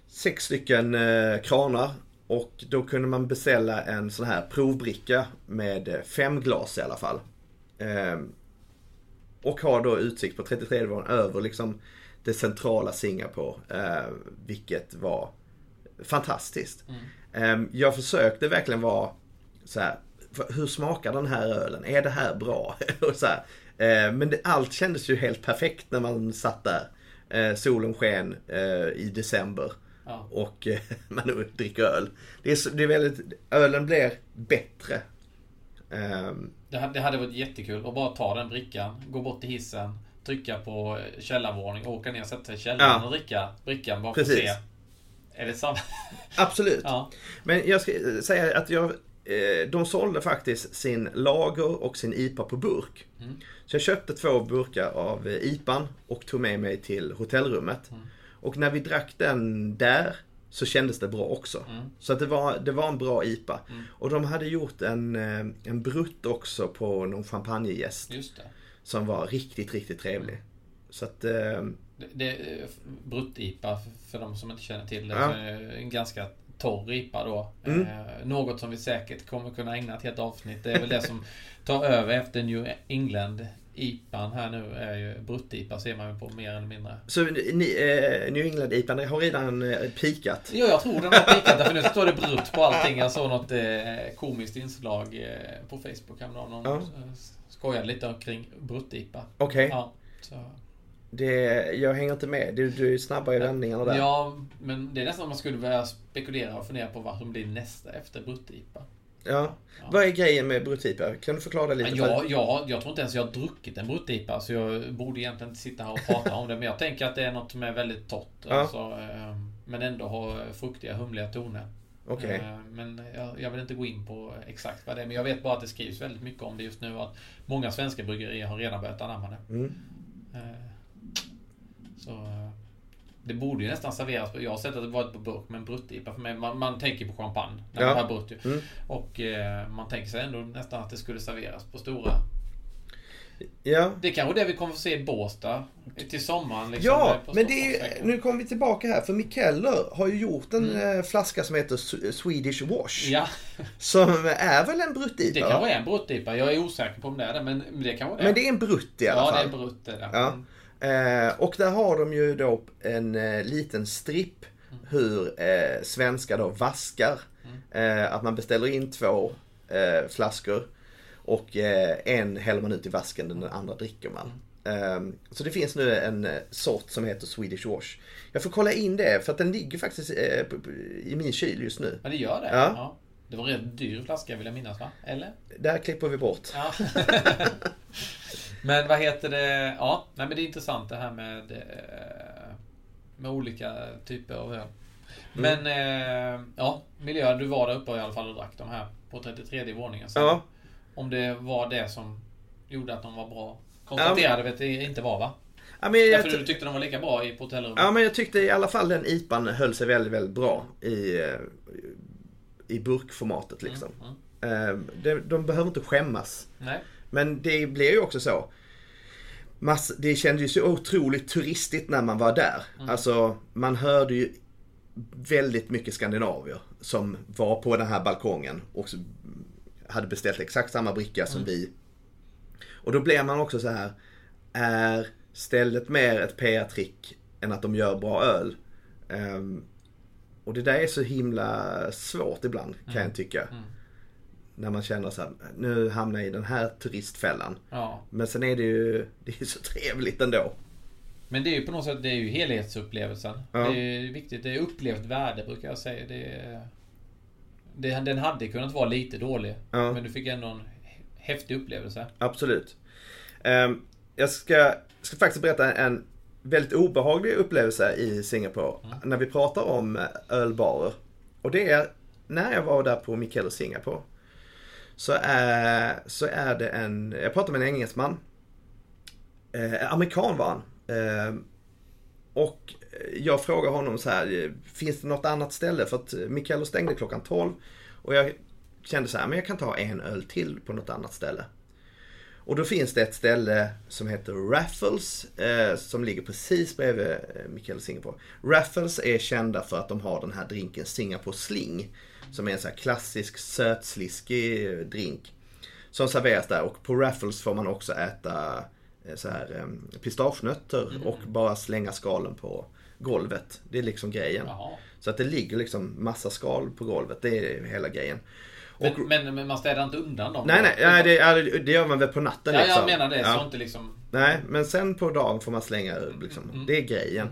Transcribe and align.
sex 0.06 0.44
stycken 0.44 0.94
eh, 0.94 1.40
kranar. 1.40 1.90
Och 2.26 2.64
då 2.68 2.82
kunde 2.82 3.08
man 3.08 3.26
beställa 3.26 3.82
en 3.82 4.10
sån 4.10 4.26
här 4.26 4.46
provbricka 4.50 5.26
med 5.46 5.88
eh, 5.88 6.00
fem 6.02 6.40
glas 6.40 6.78
i 6.78 6.80
alla 6.80 6.96
fall. 6.96 7.20
Eh, 7.78 8.18
och 9.42 9.60
har 9.60 9.82
då 9.82 9.98
utsikt 9.98 10.36
på 10.36 10.42
33 10.42 10.86
våningen 10.86 11.10
över 11.10 11.40
liksom 11.40 11.80
det 12.24 12.34
centrala 12.34 12.92
Singapore. 12.92 13.54
Eh, 13.68 14.12
vilket 14.46 14.94
var 14.94 15.30
fantastiskt. 16.04 16.84
Eh, 17.32 17.62
jag 17.72 17.94
försökte 17.94 18.48
verkligen 18.48 18.80
vara 18.80 19.10
så 19.64 19.80
här, 19.80 19.98
hur 20.48 20.66
smakar 20.66 21.12
den 21.12 21.26
här 21.26 21.48
ölen? 21.48 21.84
Är 21.84 22.02
det 22.02 22.10
här 22.10 22.34
bra? 22.34 22.76
och 23.00 23.16
så 23.16 23.26
här. 23.26 23.44
Eh, 23.80 24.12
men 24.12 24.30
det, 24.30 24.40
allt 24.44 24.72
kändes 24.72 25.10
ju 25.10 25.16
helt 25.16 25.42
perfekt 25.42 25.86
när 25.90 26.00
man 26.00 26.32
satt 26.32 26.64
där. 26.64 26.88
Eh, 27.30 27.54
solen 27.54 27.94
sken 27.94 28.36
eh, 28.48 28.88
i 28.88 29.12
december. 29.14 29.72
Ja. 30.06 30.28
Och 30.30 30.68
man 31.08 31.44
dricker 31.56 31.82
öl. 31.82 32.08
Det 32.42 32.50
är, 32.52 32.70
det 32.76 32.82
är 32.82 32.86
väldigt, 32.86 33.32
ölen 33.50 33.86
blir 33.86 34.12
bättre. 34.34 35.00
Ehm, 35.92 36.50
Det, 36.68 36.78
hade- 36.78 37.18
varit 37.18 37.32
jättekul 37.34 37.86
att 37.86 37.94
bara 37.94 38.16
ta 38.16 38.34
den 38.34 38.48
brickan, 38.48 39.02
gå 39.08 39.22
bort 39.22 39.40
till 39.40 39.50
hissen, 39.50 39.98
trycka 40.24 40.58
på 40.58 40.98
källarvåning, 41.18 41.86
åka 41.86 42.12
ner, 42.12 42.22
sätta 42.22 42.44
sig 42.44 42.54
i 42.54 42.58
källaren 42.58 43.00
Ja. 43.00 43.04
och 43.04 43.10
dricka 43.12 43.48
brickan 43.64 44.02
bara 44.02 44.14
för 44.14 44.20
att 44.20 44.26
se. 44.26 44.48
Är 45.34 45.46
det 45.46 45.54
samma? 45.54 45.78
absolut. 46.36 46.80
Ja. 46.84 47.10
Men 47.44 47.62
jag 47.68 47.80
ska 47.80 47.92
säga 48.22 48.58
att 48.58 48.70
jag, 48.70 48.92
de 49.70 49.86
sålde 49.86 50.20
faktiskt 50.20 50.74
sin 50.74 51.08
lager 51.14 51.82
och 51.82 51.96
sin 51.96 52.12
IPA 52.12 52.44
på 52.44 52.56
burk. 52.56 53.06
Så 53.66 53.74
jag 53.76 53.82
köpte 53.82 54.12
två 54.14 54.40
burkar 54.44 54.90
av 54.90 55.26
eh, 55.28 55.34
IPAn 55.34 55.86
och 56.06 56.26
tog 56.26 56.40
med 56.40 56.60
mig 56.60 56.76
till 56.76 57.12
hotellrummet. 57.12 57.90
Och 58.42 58.56
när 58.56 58.70
vi 58.70 58.80
drack 58.80 59.14
den 59.16 59.76
där 59.76 60.16
så 60.50 60.66
kändes 60.66 60.98
det 60.98 61.08
bra 61.08 61.24
också. 61.24 61.64
Så 61.98 62.12
att 62.12 62.18
det 62.18 62.26
var, 62.26 62.58
det 62.58 62.72
var 62.72 62.88
en 62.88 62.98
bra 62.98 63.24
IPA. 63.24 63.60
Och 63.90 64.10
de 64.10 64.24
hade 64.24 64.46
gjort 64.46 64.82
en, 64.82 65.16
eh, 65.16 65.46
en 65.64 65.82
brutt 65.82 66.26
också 66.26 66.68
på 66.68 67.06
någon 67.06 67.24
champagnegäst. 67.24 68.10
Som 68.82 69.06
var 69.06 69.26
riktigt, 69.26 69.74
riktigt 69.74 70.00
trevlig. 70.00 70.42
Så 70.90 71.04
att, 71.04 71.24
eh, 71.24 71.30
Det, 71.96 72.08
det 72.14 72.36
Brutt-IPA 73.04 73.78
för- 74.10 74.18
de 74.18 74.36
som 74.36 74.50
inte 74.50 74.62
känner 74.62 74.86
till 74.86 75.08
det. 75.08 75.14
Ja. 75.14 75.34
är 75.34 75.60
En 75.76 75.90
ganska 75.90 76.26
torr 76.60 76.92
IPA 76.92 77.24
då. 77.24 77.52
Mm. 77.66 77.80
Eh, 77.82 77.86
något 78.24 78.60
som 78.60 78.70
vi 78.70 78.76
säkert 78.76 79.26
kommer 79.26 79.50
kunna 79.50 79.76
ägna 79.76 79.96
ett 79.96 80.02
helt 80.02 80.18
avsnitt. 80.18 80.64
Det 80.64 80.72
är 80.72 80.80
väl 80.80 80.88
det 80.88 81.02
som 81.02 81.24
tar 81.64 81.84
över 81.84 82.18
efter 82.20 82.42
New 82.42 82.68
England. 82.88 83.46
IPAn 83.74 84.32
här 84.32 84.50
nu 84.50 84.74
är 84.74 84.96
ju 84.96 85.18
Brutt-IPA 85.20 85.78
ser 85.80 85.96
man 85.96 86.12
ju 86.12 86.18
på 86.18 86.28
mer 86.28 86.50
eller 86.50 86.66
mindre. 86.66 86.96
så 87.06 87.22
ni, 87.24 87.76
eh, 88.26 88.32
New 88.32 88.46
England 88.46 88.72
IPAn 88.72 88.98
har 88.98 89.20
redan 89.20 89.72
eh, 89.72 89.78
pikat. 90.00 90.50
Ja, 90.54 90.66
jag 90.66 90.82
tror 90.82 90.92
den 90.94 91.04
har 91.04 91.34
pikat 91.34 91.66
för 91.66 91.74
nu 91.74 91.82
står 91.82 92.06
det 92.06 92.12
brutt 92.12 92.52
på 92.52 92.64
allting. 92.64 92.98
Jag 92.98 93.12
såg 93.12 93.28
något 93.28 93.52
eh, 93.52 93.60
komiskt 94.16 94.56
inslag 94.56 95.06
eh, 95.14 95.68
på 95.68 95.78
Facebook 95.78 96.20
häromdagen. 96.20 96.50
Någon 96.50 96.64
Ja. 96.64 96.80
skojade 97.48 97.86
lite 97.86 98.14
kring 98.20 98.48
brutt-IPA. 98.60 99.22
Okej, 99.38 99.68
Ja, 99.70 99.92
så. 100.20 100.34
Det, 101.10 101.64
jag 101.72 101.94
hänger 101.94 102.12
inte 102.12 102.26
med. 102.26 102.54
Du, 102.54 102.70
du 102.70 102.94
är 102.94 102.98
snabbare 102.98 103.36
i 103.36 103.38
vändningarna 103.38 103.84
där. 103.84 103.96
ja, 103.98 104.36
men 104.60 104.94
det 104.94 105.00
är 105.00 105.04
nästan 105.04 105.28
man 105.28 105.38
skulle 105.38 105.58
börja 105.58 105.86
spekulera 105.86 106.56
och 106.56 106.66
fundera 106.66 106.86
på 106.86 107.00
vad 107.00 107.18
som 107.18 107.32
blir 107.32 107.46
nästa 107.46 107.92
efter 107.92 108.22
brutt-IPA. 108.22 108.82
Ja. 109.24 109.54
Vad 109.92 110.04
är 110.04 110.10
grejen 110.10 110.46
med 110.46 110.64
Brutipa? 110.64 111.14
Kan 111.14 111.34
du 111.34 111.40
förklara 111.40 111.66
det 111.66 111.74
lite? 111.74 111.90
Ja, 111.96 112.06
jag, 112.06 112.30
jag, 112.30 112.70
jag 112.70 112.80
tror 112.80 112.90
inte 112.90 113.00
ens 113.00 113.14
jag 113.14 113.24
har 113.24 113.32
druckit 113.32 113.78
en 113.78 113.86
brutt-IPA, 113.86 114.40
så 114.40 114.52
jag 114.52 114.94
borde 114.94 115.20
egentligen 115.20 115.48
inte 115.48 115.60
sitta 115.60 115.84
här 115.84 115.92
och 115.92 116.00
prata 116.06 116.34
om 116.34 116.48
det. 116.48 116.54
Men 116.54 116.62
jag 116.62 116.78
tänker 116.78 117.06
att 117.06 117.14
det 117.14 117.24
är 117.24 117.32
något 117.32 117.52
som 117.52 117.62
är 117.62 117.72
väldigt 117.72 118.08
torrt. 118.08 118.26
Ja. 118.48 118.54
Alltså, 118.54 118.76
eh, 118.78 119.36
men 119.64 119.82
ändå 119.82 120.08
har 120.08 120.52
fruktiga, 120.52 120.94
humliga 120.94 121.28
toner. 121.28 121.66
Okej. 122.06 122.36
Eh, 122.44 122.58
Men 122.70 123.02
jag, 123.14 123.40
jag 123.40 123.50
vill 123.50 123.60
inte 123.60 123.74
gå 123.74 123.86
in 123.86 124.06
på 124.06 124.34
exakt 124.46 124.86
vad 124.86 124.96
det 124.96 125.02
är. 125.02 125.06
Men 125.06 125.16
jag 125.16 125.24
vet 125.24 125.42
bara 125.42 125.54
att 125.54 125.60
det 125.60 125.68
skrivs 125.68 126.00
väldigt 126.00 126.22
mycket 126.22 126.42
om 126.42 126.56
det 126.56 126.62
just 126.62 126.80
nu. 126.80 126.98
Att 126.98 127.16
många 127.46 127.70
svenska 127.70 128.02
bryggerier 128.02 128.46
har 128.46 128.56
redan 128.58 128.80
börjat 128.80 129.00
anamma 129.00 129.28
det. 129.30 129.54
Mm. 129.54 129.74
Eh, 132.00 132.04
Så 132.04 132.10
eh, 132.10 132.50
det 133.24 133.34
borde 133.34 133.64
ju 133.64 133.70
nästan 133.70 133.92
serveras 133.92 134.32
på... 134.32 134.42
Jag 134.42 134.50
har 134.50 134.58
sett 134.58 134.76
att 134.76 134.82
det 134.82 134.88
varit 134.88 135.12
på 135.12 135.18
burk, 135.18 135.44
men 135.48 135.64
brutt-IPA 135.64 136.12
för 136.14 136.20
mig... 136.20 136.34
Man, 136.34 136.58
man 136.58 136.78
tänker 136.78 137.06
på 137.08 137.22
champagne 137.22 137.62
när 137.72 137.82
Ja. 137.82 137.88
man 137.88 137.96
hör 137.96 138.06
brutt. 138.06 138.44
Mm. 138.44 138.60
Och 138.88 139.20
eh, 139.20 139.68
man 139.68 139.88
tänker 139.88 140.08
sig 140.10 140.20
ändå 140.20 140.38
nästan 140.38 140.82
att 140.82 140.90
det 140.90 140.96
skulle 140.96 141.20
serveras 141.20 141.64
på 141.64 141.78
stora... 141.78 142.12
Ja. 143.62 143.92
Det 144.00 144.08
är 144.08 144.12
kanske 144.12 144.40
det 144.40 144.44
vi 144.44 144.52
kommer 144.56 144.72
få 144.72 144.78
se 144.78 144.94
i 145.00 145.04
Båstad 145.04 145.64
till 146.10 146.24
sommaren. 146.24 146.70
Liksom, 146.70 146.86
Ja, 146.86 147.16
på 147.26 147.34
men 147.34 147.46
det 147.46 147.76
är, 147.76 148.04
nu 148.04 148.18
kommer 148.18 148.38
vi 148.42 148.48
tillbaka 148.48 148.88
här. 148.88 149.00
För 149.00 149.12
Mikeller 149.12 149.84
har 149.96 150.06
ju 150.06 150.18
gjort 150.20 150.52
en 150.54 150.96
eh, 150.96 151.02
flaska 151.02 151.44
som 151.44 151.56
heter 151.56 151.76
Swedish 152.12 152.62
Wash. 152.62 153.10
Ja, 153.10 153.26
Som 153.78 154.10
är 154.38 154.66
väl 154.66 154.80
en 154.80 154.94
bruttipa? 154.94 155.34
det 155.34 155.52
kanske 155.52 155.70
är 155.70 155.78
en 155.78 155.84
bruttdipa. 155.84 156.36
Jag 156.36 156.54
är 156.54 156.58
osäker 156.58 157.00
på 157.00 157.08
om 157.08 157.16
det 157.18 157.24
är 157.24 157.32
det, 157.34 157.42
men 157.42 157.62
det 157.72 157.96
kanske 157.96 158.14
är 158.14 158.18
det. 158.18 158.24
Men 158.24 158.34
det 158.34 158.44
är 158.44 158.48
en 158.48 158.58
brutt 158.58 159.02
i 159.02 159.08
alla 159.08 159.20
Ja, 159.20 159.26
det 159.26 159.32
fall. 159.32 159.40
är 159.40 159.44
en 159.44 159.58
brutt 159.58 159.84
det 159.84 159.92
där. 159.92 160.10
Ja. 160.12 160.38
Eh, 160.80 161.40
och 161.40 161.54
där 161.58 161.70
har 161.70 161.98
de 161.98 162.12
ju 162.12 162.34
då 162.34 162.62
en 162.80 163.14
eh, 163.14 163.44
liten 163.44 163.86
stripp 163.86 164.46
hur 164.88 165.40
eh, 165.40 165.82
svenskar 165.82 166.38
då 166.38 166.48
vaskar. 166.48 167.20
Eh, 167.70 168.12
att 168.14 168.22
man 168.22 168.34
beställer 168.34 168.66
in 168.66 168.90
två 168.90 169.32
eh, 169.68 170.08
flaskor 170.08 170.66
och 171.14 171.56
eh, 171.56 171.96
en 172.04 172.36
häller 172.36 172.62
man 172.62 172.72
ut 172.72 172.86
i 172.86 172.88
vasken, 172.88 173.28
den 173.28 173.44
andra 173.44 173.74
dricker 173.74 174.10
man. 174.10 174.32
Eh, 174.64 175.00
så 175.30 175.44
det 175.44 175.50
finns 175.50 175.76
nu 175.76 175.94
en 175.94 176.28
sort 176.50 176.90
som 176.90 177.04
heter 177.04 177.26
Swedish 177.26 177.66
Wash. 177.66 177.96
Jag 178.32 178.42
får 178.42 178.50
kolla 178.50 178.72
in 178.72 178.96
det 178.96 179.24
för 179.24 179.32
att 179.32 179.38
den 179.38 179.52
ligger 179.52 179.78
faktiskt 179.78 180.10
i 180.10 181.14
min 181.16 181.32
kyl 181.32 181.62
just 181.62 181.80
nu. 181.80 181.98
Men 182.02 182.10
det 182.10 182.16
gör 182.16 182.40
det? 182.40 182.48
Ja. 182.52 182.96
Det 183.28 183.36
var 183.36 183.48
en 183.48 183.60
rätt 183.60 183.78
dyr 183.78 184.02
flaska 184.04 184.36
vill 184.36 184.46
jag 184.46 184.54
minnas 184.54 184.80
va? 184.80 184.92
Eller? 185.04 185.32
Där 185.58 185.78
klipper 185.78 186.08
vi 186.08 186.16
bort. 186.16 186.48
Ja. 186.54 186.74
men 188.62 188.88
vad 188.88 188.98
heter 188.98 189.28
det? 189.28 189.76
Ja, 189.78 190.06
nej 190.14 190.26
men 190.26 190.36
det 190.36 190.42
är 190.42 190.46
intressant 190.46 190.88
det 190.88 190.96
här 190.96 191.10
med, 191.10 191.50
eh, 191.52 192.54
med 193.16 193.30
olika 193.30 193.72
typer 194.06 194.34
av 194.34 194.54
öl. 194.54 194.66
Men 195.32 195.66
eh, 195.66 196.40
ja, 196.56 196.82
miljö. 196.98 197.36
Du 197.36 197.46
var 197.46 197.68
där 197.68 197.74
uppe 197.74 197.90
i 197.92 198.00
alla 198.00 198.12
fall 198.12 198.28
och 198.28 198.34
drack 198.34 198.52
de 198.56 198.68
här 198.68 198.86
på 199.10 199.22
33 199.22 199.72
våningen. 199.72 200.10
Så 200.10 200.18
Ja. 200.18 200.42
Om 200.94 201.10
det 201.10 201.34
var 201.40 201.68
det 201.70 201.88
som 201.90 202.20
gjorde 202.68 202.94
att 202.94 203.02
de 203.02 203.14
var 203.14 203.28
bra. 203.28 203.58
Konstaterade 203.84 204.42
vi 204.42 204.48
att 204.48 204.58
det 204.58 204.66
inte 204.66 205.02
var 205.02 205.18
va? 205.18 205.32
Ja, 205.80 205.88
men 205.90 206.00
jag, 206.00 206.10
Därför 206.24 206.38
du 206.38 206.46
tyckte 206.46 206.64
de 206.64 206.74
var 206.74 206.80
lika 206.80 206.98
bra 207.00 207.24
i 207.24 207.32
på 207.32 207.44
hotellrummet? 207.44 207.78
Ja 207.78 207.90
men 207.90 208.02
jag 208.02 208.14
tyckte 208.14 208.38
i 208.38 208.50
alla 208.50 208.68
fall 208.68 208.88
den 208.88 209.06
IPan 209.06 209.48
höll 209.48 209.74
sig 209.74 209.86
väldigt, 209.86 210.12
väldigt 210.12 210.34
bra 210.34 210.66
i, 210.80 211.20
eh, 211.20 211.28
i 212.68 212.80
burkformatet 212.80 213.62
liksom. 213.62 213.88
Mm, 214.02 214.14
Eh, 214.42 214.78
De, 215.02 215.14
de 215.28 215.46
behöver 215.46 215.66
inte 215.68 215.80
skämmas. 215.80 216.48
Nej. 216.58 216.78
Men 217.10 217.42
det 217.42 217.66
blev 217.66 217.90
ju 217.90 218.00
också 218.00 218.20
så. 218.20 218.52
Mass, 219.58 219.92
det 219.98 220.16
kändes 220.16 220.42
ju 220.42 220.48
så 220.48 220.62
otroligt 220.66 221.28
turistigt 221.28 221.90
när 221.90 222.02
man 222.02 222.18
var 222.18 222.34
där. 222.34 222.62
Alltså 222.88 223.36
man 223.52 223.76
hörde 223.76 224.14
ju 224.14 224.32
väldigt 225.14 225.70
mycket 225.70 225.94
skandinavier 225.94 226.62
som 226.80 227.16
var 227.26 227.62
på 227.62 227.76
den 227.76 227.86
här 227.86 228.04
balkongen 228.04 228.62
och 228.72 228.88
hade 229.88 230.06
beställt 230.06 230.40
exakt 230.40 230.72
samma 230.72 230.92
bricka 230.92 231.26
som 231.26 231.44
vi. 231.44 231.70
Och 232.70 232.92
då 232.92 233.00
blev 233.00 233.24
man 233.24 233.40
också 233.40 233.58
så 233.58 233.68
här. 233.68 233.92
Är 234.52 235.06
stället 235.32 235.88
mer 235.88 236.20
ett 236.20 236.36
PR-trick 236.36 237.18
än 237.40 237.52
att 237.52 237.62
de 237.62 237.74
gör 237.74 237.98
bra 237.98 238.22
öl? 238.24 238.56
Ehm, 239.08 239.64
och 240.44 240.54
det 240.54 240.62
där 240.62 240.74
är 240.74 240.86
så 240.86 241.02
himla 241.02 241.92
svårt 241.92 242.44
ibland 242.44 242.74
kan 242.92 243.02
jag 243.02 243.14
tycka. 243.14 243.48
När 244.60 244.70
man 244.70 244.82
känner 244.82 245.10
så 245.10 245.22
här, 245.22 245.30
nu 245.58 245.88
hamnar 245.88 246.20
jag 246.20 246.28
i 246.28 246.30
den 246.30 246.44
här 246.44 246.68
turistfällan. 246.68 247.58
Ja. 247.70 248.00
Men 248.10 248.26
sen 248.26 248.42
är 248.42 248.56
det 248.56 248.62
ju, 248.62 249.06
det 249.24 249.32
är 249.32 249.40
ju 249.40 249.46
så 249.46 249.60
trevligt 249.60 250.20
ändå. 250.20 250.52
Men 251.28 251.44
det 251.44 251.50
är 251.50 251.60
ju 251.60 251.66
på 251.66 251.72
något 251.72 251.84
sätt, 251.84 252.02
det 252.02 252.08
är 252.08 252.14
ju 252.14 252.28
helhetsupplevelsen. 252.28 253.42
Ja. 253.52 253.58
Det 253.58 253.78
är 253.78 254.12
viktigt. 254.12 254.42
Det 254.42 254.54
är 254.54 254.58
upplevt 254.58 255.06
värde 255.06 255.44
brukar 255.46 255.68
jag 255.68 255.78
säga. 255.78 256.06
Det 256.08 256.24
är, 256.24 256.60
det, 257.76 258.00
den 258.00 258.18
hade 258.18 258.48
kunnat 258.48 258.72
vara 258.72 258.88
lite 258.88 259.18
dålig. 259.18 259.54
Ja. 259.70 259.92
Men 259.92 260.02
du 260.02 260.10
fick 260.10 260.26
ändå 260.26 260.48
en 260.48 260.62
häftig 261.16 261.56
upplevelse. 261.56 262.06
Absolut. 262.18 262.76
Ehm, 263.44 263.82
jag 264.16 264.30
ska, 264.30 264.74
ska 265.02 265.16
faktiskt 265.16 265.42
berätta 265.42 265.72
en 265.72 266.04
väldigt 266.42 266.72
obehaglig 266.72 267.32
upplevelse 267.32 267.94
i 267.94 268.22
Singapore. 268.22 268.76
När 269.04 269.16
vi 269.16 269.26
pratar 269.26 269.62
om 269.62 269.96
eh, 269.96 270.02
ölbarer. 270.28 270.92
Och 271.42 271.50
det 271.50 271.70
är 271.70 271.92
när 272.26 272.52
jag 272.52 272.62
var 272.62 272.82
där 272.82 272.96
på 272.96 273.16
Mikkeller 273.16 273.50
Singapore. 273.50 273.98
Så 275.00 275.12
är, 275.22 276.02
så 276.06 276.26
är 276.26 276.58
det 276.58 276.68
en, 276.68 277.14
jag 277.22 277.34
pratade 277.34 277.58
med 277.58 277.68
en 277.68 277.74
engelsman. 277.74 278.18
Eh, 279.52 279.92
amerikan 279.92 280.36
var 280.36 280.48
han. 280.48 280.62
Eh, 280.96 281.34
och 282.32 282.74
jag 283.12 283.44
frågar 283.44 283.70
honom 283.70 283.98
så 283.98 284.10
här, 284.10 284.54
finns 284.64 285.00
det 285.00 285.08
något 285.08 285.24
annat 285.24 285.52
ställe? 285.52 285.86
För 285.86 285.96
att 285.96 286.12
Mikaelo 286.12 286.64
stängde 286.64 286.94
klockan 286.94 287.20
12. 287.20 287.52
Och 288.02 288.14
jag 288.14 288.32
kände 288.84 289.08
så 289.08 289.18
här, 289.18 289.26
men 289.26 289.38
jag 289.38 289.46
kan 289.46 289.56
ta 289.56 289.76
en 289.76 290.00
öl 290.00 290.24
till 290.24 290.60
på 290.66 290.72
något 290.72 290.90
annat 290.90 291.14
ställe. 291.14 291.44
Och 292.36 292.56
då 292.56 292.64
finns 292.64 292.94
det 292.94 293.02
ett 293.02 293.14
ställe 293.14 293.68
som 293.88 294.08
heter 294.08 294.32
Raffles 294.32 295.38
eh, 295.38 295.76
som 295.76 296.04
ligger 296.04 296.22
precis 296.22 296.76
bredvid 296.76 297.06
eh, 297.06 297.48
Mikael 297.48 297.80
Singapore. 297.80 298.18
Raffles 298.44 298.98
är 298.98 299.18
kända 299.18 299.62
för 299.62 299.78
att 299.78 299.88
de 299.88 300.00
har 300.00 300.20
den 300.20 300.32
här 300.32 300.48
drinken 300.48 300.86
Singapore 300.86 301.36
Sling. 301.36 301.90
Som 302.32 302.48
är 302.48 302.52
en 302.52 302.58
sån 302.58 302.68
här 302.70 302.78
klassisk 302.78 303.38
sötsliskig 303.38 304.66
eh, 304.72 304.78
drink. 304.78 305.34
Som 305.90 306.08
serveras 306.08 306.46
där 306.46 306.62
och 306.62 306.82
på 306.82 306.94
Raffles 306.96 307.42
får 307.42 307.54
man 307.54 307.66
också 307.66 307.92
äta 307.92 308.64
eh, 309.04 309.14
så 309.14 309.28
här 309.28 309.56
eh, 309.56 309.98
pistagenötter 310.00 311.00
och 311.06 311.18
bara 311.26 311.56
slänga 311.56 311.92
skalen 311.92 312.34
på 312.34 312.64
golvet. 312.98 313.60
Det 313.70 313.78
är 313.78 313.82
liksom 313.82 314.10
grejen. 314.10 314.46
Jaha. 314.46 314.70
Så 315.00 315.10
att 315.10 315.16
det 315.16 315.24
ligger 315.24 315.56
liksom 315.56 315.94
massa 315.98 316.30
skal 316.30 316.70
på 316.70 316.84
golvet. 316.84 317.18
Det 317.22 317.38
är 317.38 317.64
hela 317.64 317.88
grejen. 317.88 318.18
Och, 318.80 318.98
Men, 318.98 319.24
men, 319.24 319.34
men 319.34 319.46
man 319.46 319.58
städar 319.58 319.84
inte 319.84 319.96
undan 319.96 320.32
dem? 320.32 320.46
nej, 320.46 320.62
nej, 320.62 320.74
nej 320.78 321.02
det, 321.42 321.58
det 321.58 321.72
gör 321.72 321.86
man 321.86 321.98
väl 321.98 322.08
på 322.08 322.20
natten 322.20 322.54
Ja, 322.54 322.60
liksom. 322.60 322.88
jag 322.88 322.98
menar 322.98 323.08
det. 323.08 323.20
Ja. 323.20 323.38
Så 323.38 323.44
inte 323.44 323.56
liksom... 323.56 323.94
Nej, 324.10 324.38
men 324.48 324.64
sen 324.64 324.94
på 324.94 325.10
dagen 325.10 325.40
får 325.40 325.52
man 325.52 325.62
slänga 325.62 325.94
liksom. 326.20 326.50
Mm. 326.50 326.66
Det 326.66 326.76
är 326.76 326.80
grejen. 326.82 327.28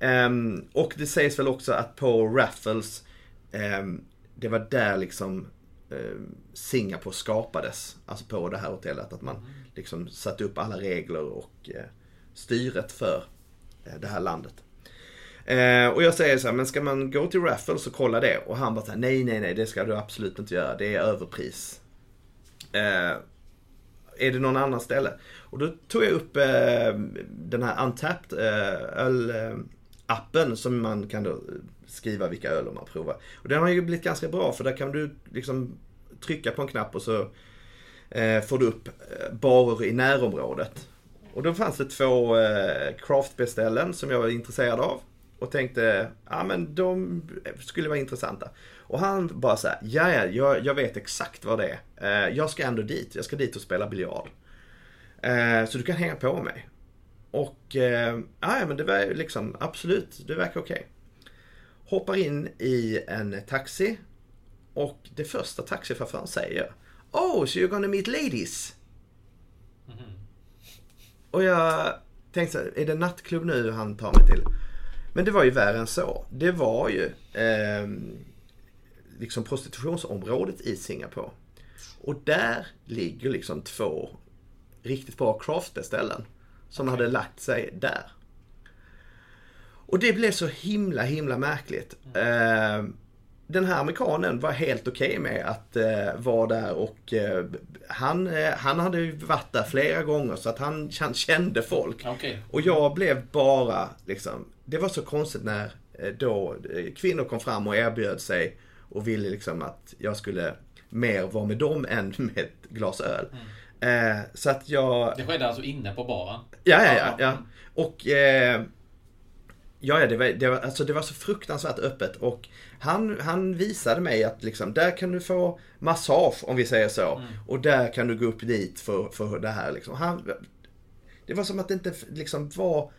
Ehm, 0.00 0.64
och 0.72 0.94
det 0.96 1.06
sägs 1.06 1.38
väl 1.38 1.48
också 1.48 1.72
att 1.72 1.96
på 1.96 2.26
Raffles, 2.26 3.04
ehm, 3.52 4.04
det 4.40 4.48
var 4.48 4.66
där 4.70 4.96
liksom 4.96 5.46
um, 5.90 6.34
Singapore 6.54 7.14
skapades. 7.14 7.96
Alltså 8.06 8.24
på 8.24 8.48
det 8.48 8.58
här 8.58 8.70
hotellet. 8.70 9.12
Att 9.12 9.22
man 9.22 9.36
Mm. 9.36 9.48
liksom 9.74 10.08
satte 10.08 10.44
upp 10.44 10.58
alla 10.58 10.76
regler 10.76 11.22
och 11.22 11.70
eh, 11.74 11.84
styret 12.34 12.92
för 12.92 13.24
eh, 13.84 14.00
det 14.00 14.06
här 14.06 14.20
landet. 14.20 14.54
Eh, 15.44 15.88
och 15.88 16.02
jag 16.02 16.14
säger 16.14 16.38
så 16.38 16.46
här, 16.48 16.54
men 16.54 16.66
ska 16.66 16.82
man 16.82 17.10
gå 17.10 17.26
till 17.26 17.40
Raffles 17.40 17.86
och 17.86 17.92
kolla 17.92 18.20
det? 18.20 18.38
Och 18.46 18.56
han 18.56 18.74
bara 18.74 18.84
så 18.84 18.90
här, 18.90 18.98
nej, 18.98 19.24
nej, 19.24 19.40
nej, 19.40 19.54
det 19.54 19.66
ska 19.66 19.84
du 19.84 19.96
absolut 19.96 20.38
inte 20.38 20.54
göra. 20.54 20.76
Det 20.76 20.94
är 20.94 21.00
överpris. 21.00 21.80
Eh, 22.72 23.16
är 24.20 24.32
det 24.32 24.38
någon 24.38 24.56
annan 24.56 24.80
ställe? 24.80 25.12
Och 25.38 25.58
då 25.58 25.74
tog 25.88 26.04
jag 26.04 26.12
upp 26.12 26.36
eh, 26.36 26.94
den 27.28 27.62
här 27.62 27.84
Untapped 27.86 28.38
eh, 28.38 29.04
öl-appen 29.06 30.54
som 30.56 30.80
man 30.80 31.08
kan 31.08 31.22
då 31.22 31.40
skriva 31.90 32.28
vilka 32.28 32.50
öl 32.50 32.64
man 32.74 32.84
provar. 32.84 33.16
Och 33.36 33.48
den 33.48 33.62
har 33.62 33.68
ju 33.68 33.82
blivit 33.82 34.04
ganska 34.04 34.28
bra 34.28 34.52
för 34.52 34.64
där 34.64 34.76
kan 34.76 34.92
du 34.92 35.16
liksom 35.32 35.78
trycka 36.26 36.50
på 36.50 36.62
en 36.62 36.68
knapp 36.68 36.94
och 36.94 37.02
så 37.02 37.28
eh, 38.10 38.42
får 38.42 38.58
du 38.58 38.66
upp 38.66 38.88
eh, 38.88 39.34
barer 39.34 39.84
i 39.84 39.92
närområdet. 39.92 40.88
Och 41.32 41.42
då 41.42 41.54
fanns 41.54 41.76
det 41.76 41.84
två 41.84 42.36
eh, 42.36 43.92
som 43.92 44.10
jag 44.10 44.18
var 44.18 44.28
intresserad 44.28 44.80
av. 44.80 45.00
Och 45.38 45.50
tänkte, 45.50 46.08
ja 46.30 46.44
men 46.44 46.74
de 46.74 47.22
skulle 47.60 47.88
vara 47.88 47.98
intressanta. 47.98 48.50
Och 48.78 48.98
han 48.98 49.40
bara 49.40 49.56
såhär, 49.56 49.78
ja 49.82 50.12
ja, 50.12 50.26
jag, 50.26 50.64
jag 50.64 50.74
vet 50.74 50.96
exakt 50.96 51.44
vad 51.44 51.58
det 51.58 51.78
är. 51.96 52.28
Eh, 52.28 52.36
jag 52.36 52.50
ska 52.50 52.64
ändå 52.64 52.82
dit, 52.82 53.14
jag 53.14 53.24
ska 53.24 53.36
dit 53.36 53.56
och 53.56 53.62
spela 53.62 53.88
biljard. 53.88 54.28
Eh, 55.22 55.64
så 55.68 55.78
du 55.78 55.84
kan 55.84 55.96
hänga 55.96 56.14
på 56.14 56.42
mig. 56.42 56.68
Och, 57.30 57.76
eh, 57.76 58.18
ja 58.40 58.66
men 58.68 58.76
det 58.76 58.84
var 58.84 58.98
ju 58.98 59.14
liksom, 59.14 59.56
absolut, 59.60 60.26
det 60.26 60.34
verkar 60.34 60.60
okej. 60.60 60.86
Hoppar 61.88 62.16
in 62.16 62.48
i 62.58 63.00
en 63.08 63.42
taxi. 63.48 63.98
Och 64.74 65.08
det 65.16 65.24
första 65.24 65.62
taxichauffören 65.62 66.26
säger, 66.26 66.72
Oh, 67.12 67.44
so 67.46 67.58
you're 67.58 67.68
gonna 67.68 67.88
meet 67.88 68.06
ladies? 68.06 68.74
Och 71.30 71.42
jag 71.42 71.94
tänkte 72.32 72.58
så 72.58 72.80
är 72.80 72.86
det 72.86 72.94
nattklubb 72.94 73.44
nu 73.44 73.70
han 73.70 73.96
tar 73.96 74.12
mig 74.12 74.26
till? 74.26 74.44
Men 75.14 75.24
det 75.24 75.30
var 75.30 75.44
ju 75.44 75.50
värre 75.50 75.78
än 75.78 75.86
så. 75.86 76.26
Det 76.30 76.52
var 76.52 76.88
ju 76.88 77.04
eh, 77.42 77.88
liksom 79.18 79.44
prostitutionsområdet 79.44 80.60
i 80.60 80.76
Singapore. 80.76 81.30
Och 82.00 82.14
där 82.24 82.66
ligger 82.84 83.30
liksom 83.30 83.62
två 83.62 84.10
riktigt 84.82 85.18
bra 85.18 85.38
craftställen 85.38 86.24
som 86.68 86.88
hade 86.88 87.08
lagt 87.08 87.40
sig 87.40 87.70
där. 87.80 88.10
Och 89.88 89.98
det 89.98 90.12
blev 90.12 90.30
så 90.30 90.46
himla, 90.46 91.02
himla 91.02 91.38
märkligt. 91.38 91.96
Eh, 92.14 92.84
den 93.46 93.64
här 93.64 93.80
amerikanen 93.80 94.40
var 94.40 94.52
helt 94.52 94.88
okej 94.88 95.18
med 95.18 95.46
att 95.46 95.76
eh, 95.76 96.16
vara 96.16 96.46
där 96.46 96.72
och 96.72 97.12
eh, 97.12 97.44
han, 97.88 98.30
han 98.56 98.80
hade 98.80 99.00
ju 99.00 99.16
varit 99.16 99.52
där 99.52 99.62
flera 99.62 100.02
gånger 100.02 100.36
så 100.36 100.48
att 100.48 100.58
han, 100.58 100.90
han 101.00 101.14
kände 101.14 101.62
folk. 101.62 102.06
Okej. 102.06 102.42
Och 102.50 102.60
jag 102.60 102.94
blev 102.94 103.26
bara 103.26 103.88
liksom, 104.06 104.44
det 104.64 104.78
var 104.78 104.88
så 104.88 105.02
konstigt 105.02 105.44
när 105.44 105.70
då 106.18 106.56
kvinnor 106.96 107.24
kom 107.24 107.40
fram 107.40 107.66
och 107.66 107.76
erbjöd 107.76 108.20
sig 108.20 108.56
och 108.88 109.08
ville 109.08 109.28
liksom 109.28 109.62
att 109.62 109.94
jag 109.98 110.16
skulle 110.16 110.54
mer 110.88 111.22
vara 111.22 111.44
med 111.44 111.58
dem 111.58 111.86
än 111.90 112.14
med 112.18 112.38
ett 112.38 112.68
glas 112.68 113.00
öl. 113.00 113.26
Eh, 113.80 114.20
så 114.34 114.50
att 114.50 114.68
jag... 114.68 115.16
Det 115.16 115.26
skedde 115.26 115.46
alltså 115.46 115.62
inne 115.62 115.94
på 115.94 116.04
baren? 116.04 116.40
Ja, 116.64 116.84
ja, 116.84 116.94
ja. 116.96 117.16
ja. 117.18 117.36
Och... 117.74 118.06
Eh, 118.06 118.62
ja, 119.80 120.06
det 120.06 120.16
var, 120.16 120.26
det, 120.26 120.50
var, 120.50 120.58
alltså 120.58 120.84
det 120.84 120.92
var 120.92 121.02
så 121.02 121.14
fruktansvärt 121.14 121.78
öppet 121.78 122.16
och 122.16 122.48
han, 122.80 123.20
han 123.20 123.54
visade 123.54 124.00
mig 124.00 124.24
att 124.24 124.42
liksom, 124.42 124.74
där 124.74 124.96
kan 124.96 125.12
du 125.12 125.20
få 125.20 125.60
massage 125.78 126.44
om 126.44 126.56
vi 126.56 126.66
säger 126.66 126.88
så. 126.88 127.16
Mm. 127.16 127.28
Och 127.46 127.60
där 127.60 127.92
kan 127.92 128.06
du 128.06 128.16
gå 128.18 128.26
upp 128.26 128.40
dit 128.40 128.80
för, 128.80 129.08
för 129.08 129.38
det 129.38 129.48
här 129.48 129.72
liksom. 129.72 129.94
Han, 129.94 130.30
det 131.26 131.34
var 131.34 131.44
som 131.44 131.58
att 131.58 131.68
det 131.68 131.74
inte 131.74 131.94
liksom 132.08 132.48
var 132.48 132.92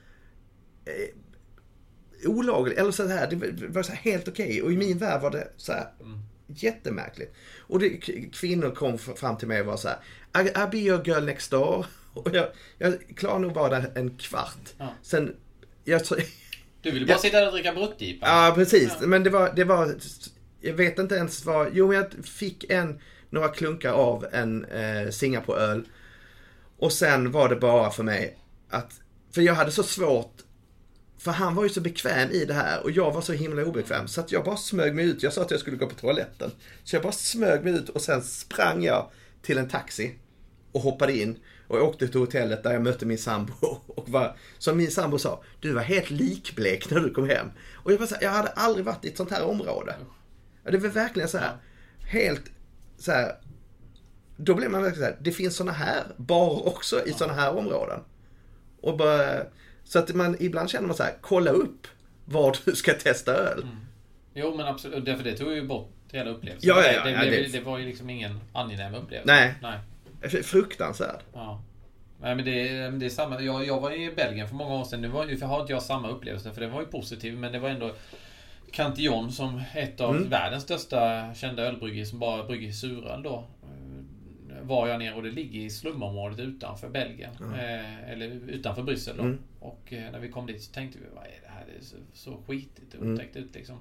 eh, 0.86 2.30
olagligt. 2.30 2.80
Eller 2.80 2.92
så 2.92 3.08
här, 3.08 3.28
det 3.28 3.68
var 3.68 3.84
så 3.84 3.92
helt 3.92 4.28
okej. 4.28 4.46
Okay. 4.46 4.62
Och 4.62 4.72
i 4.72 4.78
min 4.78 4.98
värld 4.98 5.22
var 5.22 5.32
det 5.32 5.48
så 5.58 5.72
här 5.72 5.88
mm. 6.00 6.20
jättemärkligt. 6.48 7.36
Och 7.60 7.80
det, 7.80 7.90
kvinnor 8.34 8.76
kom 8.76 8.98
fram 8.98 9.38
till 9.38 9.48
mig 9.48 9.62
och 9.62 9.68
var 9.68 9.78
så 9.78 9.88
här. 9.88 9.98
I'll 10.34 10.72
be 10.72 10.78
your 10.78 11.08
girl 11.08 11.26
next 11.26 11.52
door. 11.52 11.86
Och 12.14 12.36
jag, 12.36 12.48
jag 12.78 12.98
klarade 13.16 13.40
nog 13.40 13.54
bara 13.54 13.70
där 13.70 13.92
en 13.96 14.18
kvart. 14.18 14.74
Ja. 14.78 14.94
Sen, 15.02 15.36
jag. 15.84 16.02
Du 16.82 16.92
ville 16.92 17.06
bara 17.06 17.14
jag, 17.14 17.20
sitta 17.22 17.40
där 17.40 17.48
och 17.48 17.54
dricka 17.54 17.74
bruttjipa. 17.74 18.28
Ja, 18.28 18.52
precis. 18.56 18.92
Ja. 19.02 19.08
Men 19.08 19.24
det 19.24 19.30
var, 19.30 19.54
det 19.56 19.64
var... 19.64 19.96
Jag 20.62 20.74
vet 20.74 21.00
inte 21.00 21.16
ens 21.16 21.46
vad... 21.46 21.70
Jo, 21.74 21.88
men 21.88 21.98
jag 21.98 22.26
fick 22.26 22.72
en, 22.72 23.00
några 23.30 23.48
klunkar 23.48 23.92
av 23.94 24.26
en 24.32 24.66
eh, 24.66 25.10
Singapore-öl. 25.10 25.84
Och 26.78 26.94
sen 26.94 27.32
var 27.32 27.50
det 27.50 27.56
bara 27.56 27.92
för 27.92 28.04
mig 28.04 28.38
att... 28.70 28.92
För 29.32 29.42
jag 29.42 29.54
hade 29.54 29.72
så 29.72 29.84
svårt 29.84 30.36
för 31.20 31.32
han 31.32 31.56
var 31.56 31.64
ju 31.64 31.70
så 31.70 31.82
bekväm 31.82 32.32
i 32.32 32.46
det 32.46 32.54
här 32.54 32.84
och 32.84 32.92
jag 32.92 33.12
var 33.12 33.22
så 33.22 33.34
himla 33.34 33.66
obekväm 33.66 34.08
så 34.08 34.22
att 34.22 34.32
jag 34.32 34.44
bara 34.44 34.58
smög 34.58 34.96
mig 34.96 35.06
ut. 35.06 35.24
Jag 35.24 35.34
sa 35.34 35.42
att 35.42 35.52
jag 35.52 35.60
skulle 35.60 35.78
gå 35.78 35.88
på 35.88 35.96
toaletten. 35.96 36.52
Så 36.84 36.96
jag 36.96 37.04
bara 37.04 37.12
smög 37.12 37.64
mig 37.64 37.74
ut 37.74 37.90
och 37.90 38.02
sen 38.02 38.22
sprang 38.22 38.84
jag 38.84 39.10
till 39.42 39.58
en 39.58 39.70
taxi 39.70 40.16
och 40.72 40.82
hoppade 40.82 41.18
in 41.18 41.40
och 41.70 41.84
åkte 41.84 42.08
till 42.08 42.20
hotellet 42.20 42.64
där 42.64 42.74
jag 42.74 42.82
mötte 42.82 43.06
min 43.06 43.18
sambo. 43.18 43.54
Och 43.88 44.10
var, 44.10 44.36
som 44.58 44.78
min 44.78 44.92
sambo 44.92 45.20
sa, 45.20 45.44
du 45.60 45.74
var 45.74 45.82
helt 45.82 46.10
likblek 46.10 46.90
när 46.90 47.00
du 47.00 47.14
kom 47.14 47.30
hem. 47.30 47.52
Och 47.76 47.92
jag, 47.92 48.00
bara, 48.00 48.10
jag 48.22 48.30
hade 48.30 48.50
aldrig 48.50 48.86
varit 48.86 49.06
i 49.06 49.08
ett 49.08 49.18
sånt 49.18 49.32
här 49.32 49.44
område. 49.44 49.96
Det 50.64 50.78
var 50.78 50.90
verkligen 50.90 51.30
så 51.30 51.38
här, 51.38 51.52
helt 52.02 52.52
så 52.98 53.12
här, 53.12 53.36
Då 54.38 54.56
blev 54.56 54.72
man 54.72 54.84
verkligen 54.84 55.08
så 55.08 55.14
här, 55.14 55.22
det 55.22 55.32
finns 55.32 55.56
såna 55.56 55.72
här 55.72 56.04
barer 56.18 56.68
också 56.68 57.06
i 57.06 57.14
såna 57.14 57.34
här 57.34 57.58
områden. 57.58 58.00
Och 58.82 58.98
bara, 58.98 59.44
så 59.84 60.00
att 60.00 60.16
man, 60.16 60.38
ibland 60.40 60.70
känner 60.70 60.88
man 60.88 60.98
så 60.98 61.04
här, 61.04 61.14
kolla 61.22 61.52
upp 61.52 61.88
var 62.26 62.58
du 62.66 62.76
ska 62.76 62.94
testa 62.94 63.34
öl. 63.34 63.62
Mm. 63.64 63.76
Jo 64.34 64.56
men 64.58 64.66
absolut, 64.66 65.06
därför 65.06 65.24
det 65.24 65.38
tog 65.38 65.54
ju 65.54 65.68
bort 65.68 65.92
hela 66.12 66.30
upplevelsen. 66.30 66.70
Ja, 66.70 66.84
ja, 66.86 66.92
ja, 66.94 67.04
det, 67.04 67.12
det, 67.12 67.28
blev, 67.28 67.52
det, 67.52 67.62
var 67.62 67.78
ju 67.78 67.86
liksom 67.86 68.10
ingen 68.10 68.40
angenäm 68.54 68.96
upplevelse. 68.96 69.34
Nej. 69.34 69.54
Nej. 69.62 69.80
Fruktansvärd. 70.44 71.20
Ja. 71.34 71.62
Nej 72.22 72.36
men 72.36 72.46
det, 72.46 72.90
det 72.90 73.06
är 73.06 73.10
samma. 73.10 73.42
Jag, 73.42 73.66
jag 73.66 73.80
var 73.80 73.92
i 73.92 74.12
Belgien 74.16 74.48
för 74.48 74.56
många 74.56 74.76
år 74.76 74.84
sedan. 74.84 75.02
Nu 75.02 75.08
var, 75.08 75.36
för 75.36 75.46
har 75.46 75.62
inte 75.62 75.74
jag 75.74 75.82
samma 75.82 76.10
upplevelse 76.10 76.52
för 76.52 76.62
det 76.62 76.68
var 76.68 76.82
ju 76.82 76.88
positiv 76.88 77.38
men 77.38 77.52
det 77.52 77.60
var 77.60 77.70
ändå 77.70 77.92
Cantillon 78.72 79.32
som 79.32 79.62
ett 79.76 80.02
av 80.02 80.16
mm. 80.16 80.30
världens 80.30 80.64
största 80.64 81.34
kända 81.34 81.64
ölbryggerier 81.64 82.06
som 82.06 82.20
bara 82.20 82.44
brygger 82.44 82.72
suröl 82.72 83.24
då 83.24 83.44
var 84.70 84.88
jag 84.88 85.00
nere 85.00 85.16
och 85.16 85.24
det 85.24 85.32
ligger 85.32 85.60
i 85.60 85.70
slumområdet 85.70 86.40
utanför 86.40 86.90
Belgien. 86.90 87.32
Mm. 87.40 87.54
Eh, 87.54 88.12
eller 88.12 88.28
utanför 88.28 88.84
Bryssel 88.84 89.18
då. 89.18 89.24
Mm. 89.24 89.40
Och 89.60 89.94
eh, 89.94 90.12
när 90.12 90.20
vi 90.20 90.30
kom 90.30 90.46
dit 90.46 90.64
så 90.64 90.74
tänkte 90.74 91.00
vi, 91.00 91.06
vad 91.16 91.24
är 91.24 91.40
det 91.42 91.50
här? 91.50 91.66
Det 91.72 91.78
är 91.78 91.84
så, 91.84 91.96
så 92.14 92.42
skitigt 92.48 92.94
och 92.94 93.06
otäckt 93.06 93.36
mm. 93.36 93.48
ut 93.48 93.56
liksom. 93.56 93.78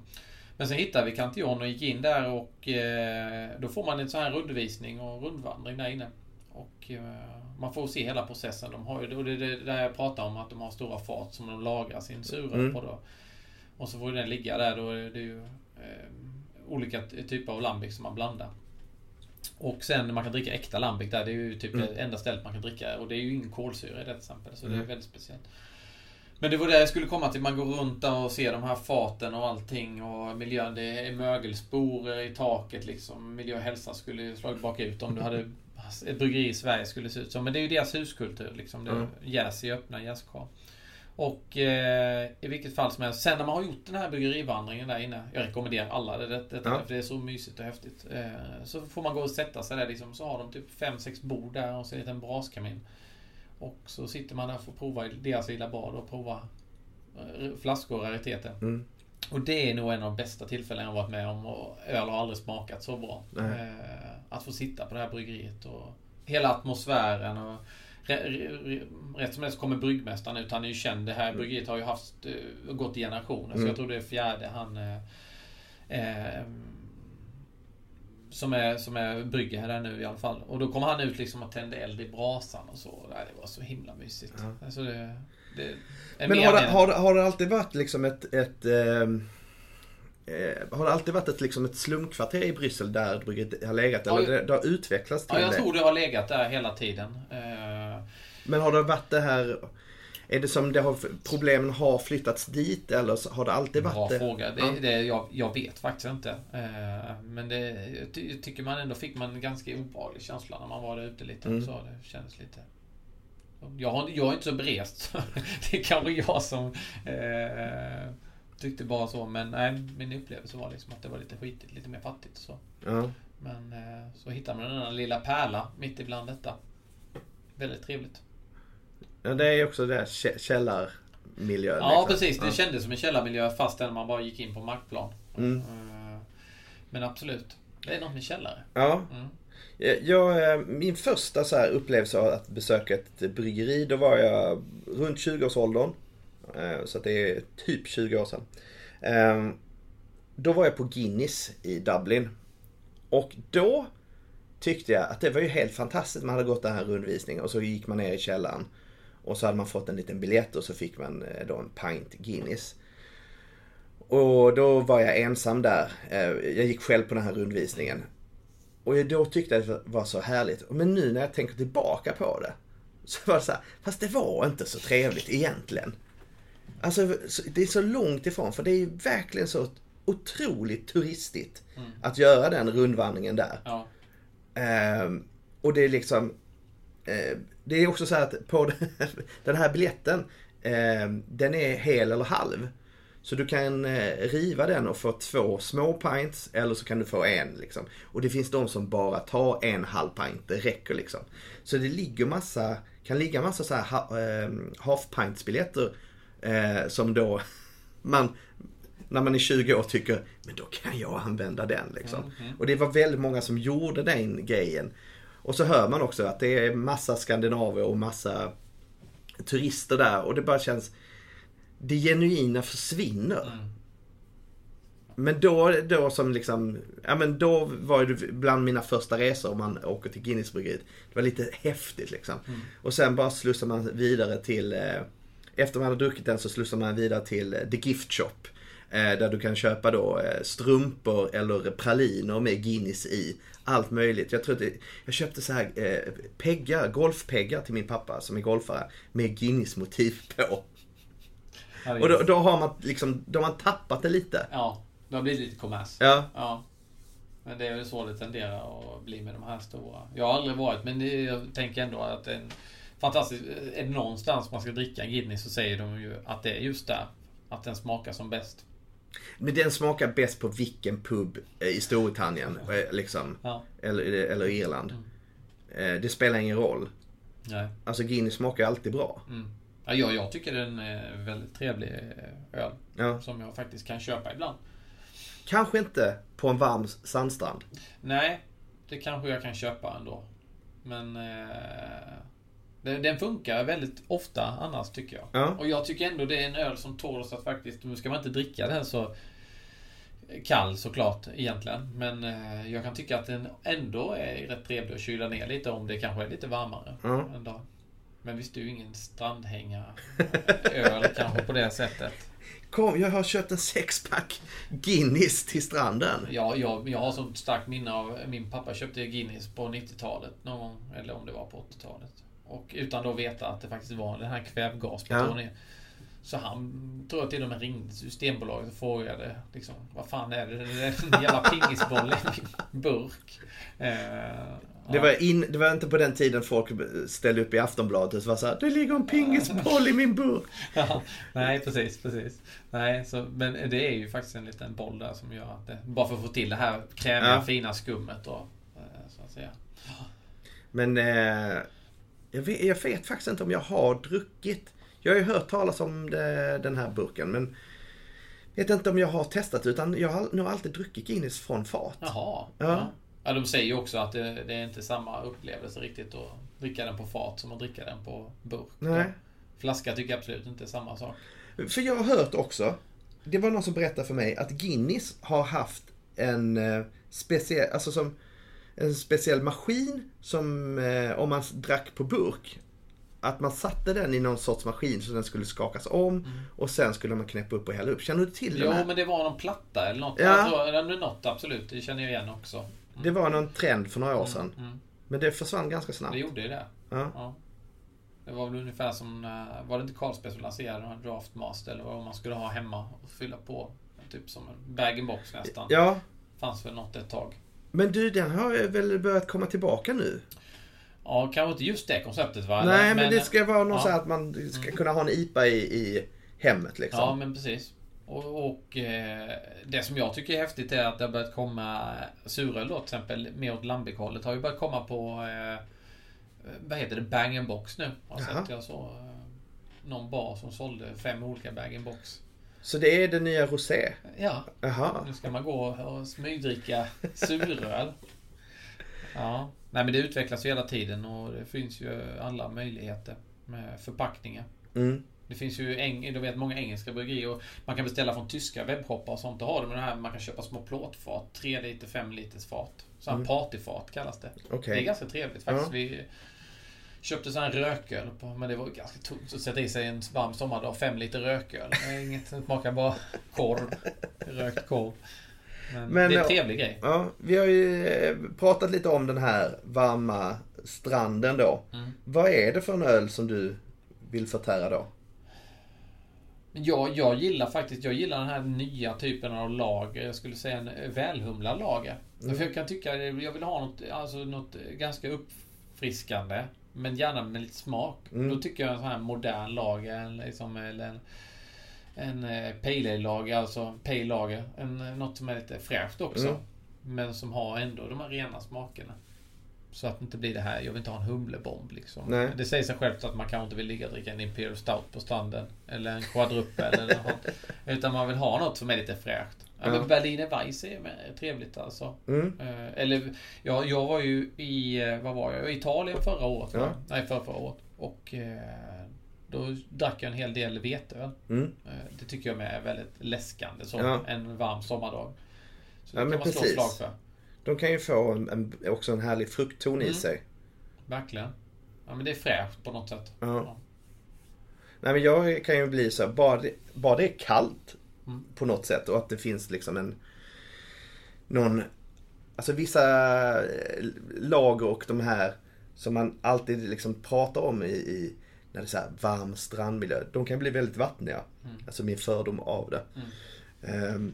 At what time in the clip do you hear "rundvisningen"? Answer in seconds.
156.85-157.43, 167.33-168.03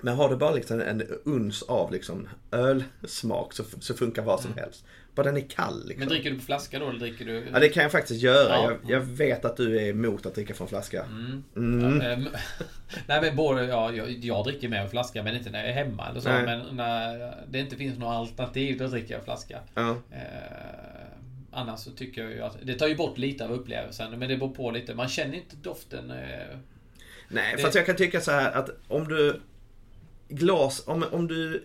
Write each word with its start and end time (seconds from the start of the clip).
men 0.00 0.16
har 0.16 0.28
du 0.30 0.36
bara 0.36 0.50
liksom 0.50 0.80
en 0.80 1.02
uns 1.24 1.62
av 1.62 1.92
liksom 1.92 2.28
ölsmak 2.50 3.52
så, 3.52 3.64
så 3.80 3.94
funkar 3.94 4.22
vad 4.22 4.40
som 4.40 4.52
helst. 4.56 4.84
Bara 5.14 5.22
den 5.22 5.36
är 5.36 5.48
kall 5.48 5.74
liksom. 5.74 5.90
Mm. 5.90 5.98
Men 5.98 6.08
dricker 6.08 6.30
du 6.30 6.36
på 6.36 6.44
flaska 6.44 6.78
då 6.78 6.88
eller 6.88 6.98
dricker 6.98 7.24
du? 7.24 7.46
Ja 7.52 7.58
det 7.58 7.68
kan 7.68 7.82
jag 7.82 7.92
faktiskt 7.92 8.22
göra. 8.22 8.48
Ja. 8.48 8.70
Jag, 8.82 8.90
jag 8.90 9.00
vet 9.00 9.44
att 9.44 9.56
du 9.56 9.78
är 9.80 9.88
emot 9.88 10.26
att 10.26 10.34
dricka 10.34 10.54
från 10.54 10.68
flaska. 10.68 11.04
Mm. 11.04 11.44
Mm. 11.56 12.00
Ja, 12.00 12.06
ehm, 12.08 12.28
nej 13.06 13.20
men 13.22 13.36
både, 13.36 13.64
ja, 13.64 13.92
jag, 13.92 14.10
jag 14.10 14.44
dricker 14.44 14.68
med 14.68 14.82
en 14.82 14.90
flaska 14.90 15.22
men 15.22 15.36
inte 15.36 15.50
när 15.50 15.58
jag 15.58 15.68
är 15.68 15.72
hemma 15.84 16.08
eller 16.08 16.20
så. 16.20 16.28
Nej. 16.28 16.42
Men 16.44 16.76
när 16.76 17.34
det 17.48 17.58
inte 17.58 17.76
finns 17.76 17.98
något 17.98 18.14
alternativ 18.14 18.78
då 18.78 18.86
dricker 18.86 19.14
jag 19.14 19.24
flaska. 19.24 19.58
Ja. 19.74 19.90
Eh, 20.12 20.18
annars 21.52 21.80
så 21.80 21.90
tycker 21.90 22.22
jag 22.22 22.30
ju 22.30 22.42
att 22.42 22.56
det 22.62 22.74
tar 22.74 22.86
ju 22.88 22.96
bort 22.96 23.18
lite 23.18 23.44
av 23.44 23.52
upplevelsen. 23.52 24.18
Men 24.18 24.28
det 24.28 24.36
beror 24.36 24.54
på 24.54 24.70
lite. 24.70 24.94
Man 24.94 25.08
känner 25.08 25.34
inte 25.34 25.56
doften. 25.62 26.10
Eh, 26.10 26.16
Nej, 27.28 27.54
Det- 27.56 27.62
fast 27.62 27.74
jag 27.74 27.86
kan 27.86 27.96
tycka 27.96 28.20
så 28.20 28.30
här 28.30 28.52
att 28.52 28.70
om 28.88 29.08
du 29.08 29.40
glas, 30.28 30.82
om, 30.86 31.04
om 31.12 31.28
du 31.28 31.64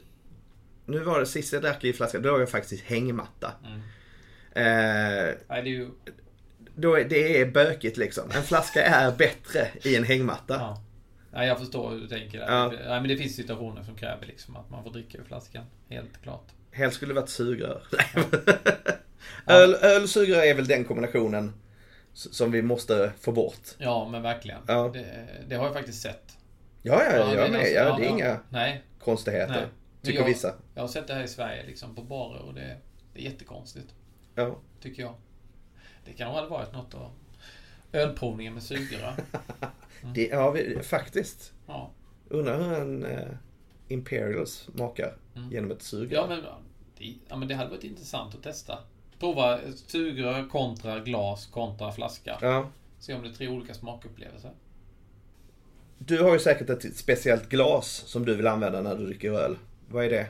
nu 0.85 0.99
var 0.99 1.19
det 1.19 1.25
sist 1.25 1.53
jag 1.53 1.61
drack 1.61 1.83
i 1.83 1.93
flaska, 1.93 2.19
då 2.19 2.31
har 2.31 2.39
jag 2.39 2.49
faktiskt 2.49 2.83
hängmatta. 2.83 3.51
mm. 3.65 3.81
Eh, 4.55 5.65
ju... 5.65 5.89
då 6.75 6.95
är, 6.95 7.03
det 7.03 7.41
är 7.41 7.45
bökigt 7.45 7.97
liksom. 7.97 8.31
En 8.35 8.43
flaska 8.43 8.85
är 8.85 9.11
bättre 9.11 9.67
i 9.83 9.95
en 9.95 10.03
hängmatta. 10.03 10.53
Ja. 10.53 10.83
Nej, 11.31 11.47
jag 11.47 11.59
förstår 11.59 11.91
hur 11.91 11.99
du 11.99 12.07
tänker 12.07 12.39
där. 12.39 12.47
Ja. 12.47 12.67
Nej, 12.67 13.01
men 13.01 13.07
det 13.07 13.17
finns 13.17 13.35
situationer 13.35 13.83
som 13.83 13.95
kräver 13.95 14.25
liksom 14.25 14.55
att 14.55 14.69
man 14.69 14.83
får 14.83 14.91
dricka 14.91 15.17
ur 15.17 15.23
flaskan. 15.23 15.65
Helt 15.89 16.21
klart. 16.21 16.47
Helst 16.71 16.97
skulle 16.97 17.13
det 17.13 17.19
varit 17.19 17.29
sugrör. 17.29 17.81
Öl, 19.47 19.75
öl 19.75 20.07
sugrör 20.07 20.41
är 20.41 20.53
väl 20.53 20.67
den 20.67 20.85
kombinationen 20.85 21.53
som 22.13 22.51
vi 22.51 22.61
måste 22.61 23.11
få 23.21 23.31
bort. 23.31 23.67
Ja, 23.77 24.09
men 24.09 24.21
verkligen. 24.21 24.61
Ja. 24.67 24.91
Det, 24.93 25.27
det 25.47 25.55
har 25.55 25.65
jag 25.65 25.73
faktiskt 25.73 26.01
sett. 26.01 26.37
Ja, 26.85 27.03
ja, 27.03 27.11
Ja, 27.17 27.33
jag 27.35 27.51
med. 27.51 27.71
Ja, 27.73 27.97
det 27.97 28.05
är 28.05 28.09
ja. 28.09 28.15
inga 28.15 28.39
Nej, 28.49 28.83
konstigheter. 28.99 29.53
Nej. 29.53 29.67
Tycker 30.01 30.19
jag, 30.19 30.25
vissa. 30.27 30.55
Jag 30.75 30.81
har 30.83 30.87
sett 30.87 31.07
det 31.07 31.13
här 31.13 31.23
i 31.23 31.27
Sverige 31.27 31.63
liksom 31.65 31.95
på 31.95 32.01
barer 32.01 32.41
och 32.41 32.53
det, 32.53 32.77
det 33.13 33.19
är 33.19 33.23
jättekonstigt. 33.23 33.93
Ja. 34.35 34.55
Tycker 34.81 35.01
jag. 35.01 35.15
Det 36.05 36.13
kan 36.13 36.27
ha 36.27 36.47
varit 36.47 36.73
något 36.73 36.93
av 36.93 37.11
ölprovningen 37.91 38.53
med 38.53 38.63
sugrör. 38.63 39.13
Det, 40.15 40.27
ja, 40.27 40.51
vi, 40.51 40.79
faktiskt. 40.83 41.53
Ja. 41.67 41.91
Undrar 42.29 42.57
hur 42.63 42.73
en 42.73 43.05
eh, 43.05 43.27
Imperial 43.87 44.47
smakar 44.47 45.15
Mm. 45.35 45.51
genom 45.51 45.71
ett 45.71 45.81
sugrör. 45.81 46.15
Ja 46.21 46.27
men, 46.27 46.43
det, 46.97 47.15
ja 47.29 47.35
men 47.35 47.47
det 47.47 47.55
hade 47.55 47.69
varit 47.69 47.83
intressant 47.83 48.35
att 48.35 48.43
testa. 48.43 48.77
Prova 49.19 49.59
sugrör 49.75 50.49
kontra 50.49 50.99
glas 50.99 51.45
kontra 51.45 51.91
flaska. 51.91 52.37
Ja. 52.41 52.69
Se 52.99 53.13
om 53.13 53.21
det 53.23 53.29
är 53.29 53.33
tre 53.33 53.47
olika 53.47 53.73
smakupplevelser. 53.73 54.51
Du 56.05 56.23
har 56.23 56.33
ju 56.33 56.39
säkert 56.39 56.69
ett 56.69 56.97
speciellt 56.97 57.49
glas 57.49 58.03
som 58.05 58.25
du 58.25 58.35
vill 58.35 58.47
använda 58.47 58.81
när 58.81 58.95
du 58.95 59.05
dricker 59.05 59.31
öl. 59.31 59.55
Vad 59.89 60.05
är 60.05 60.09
det? 60.09 60.27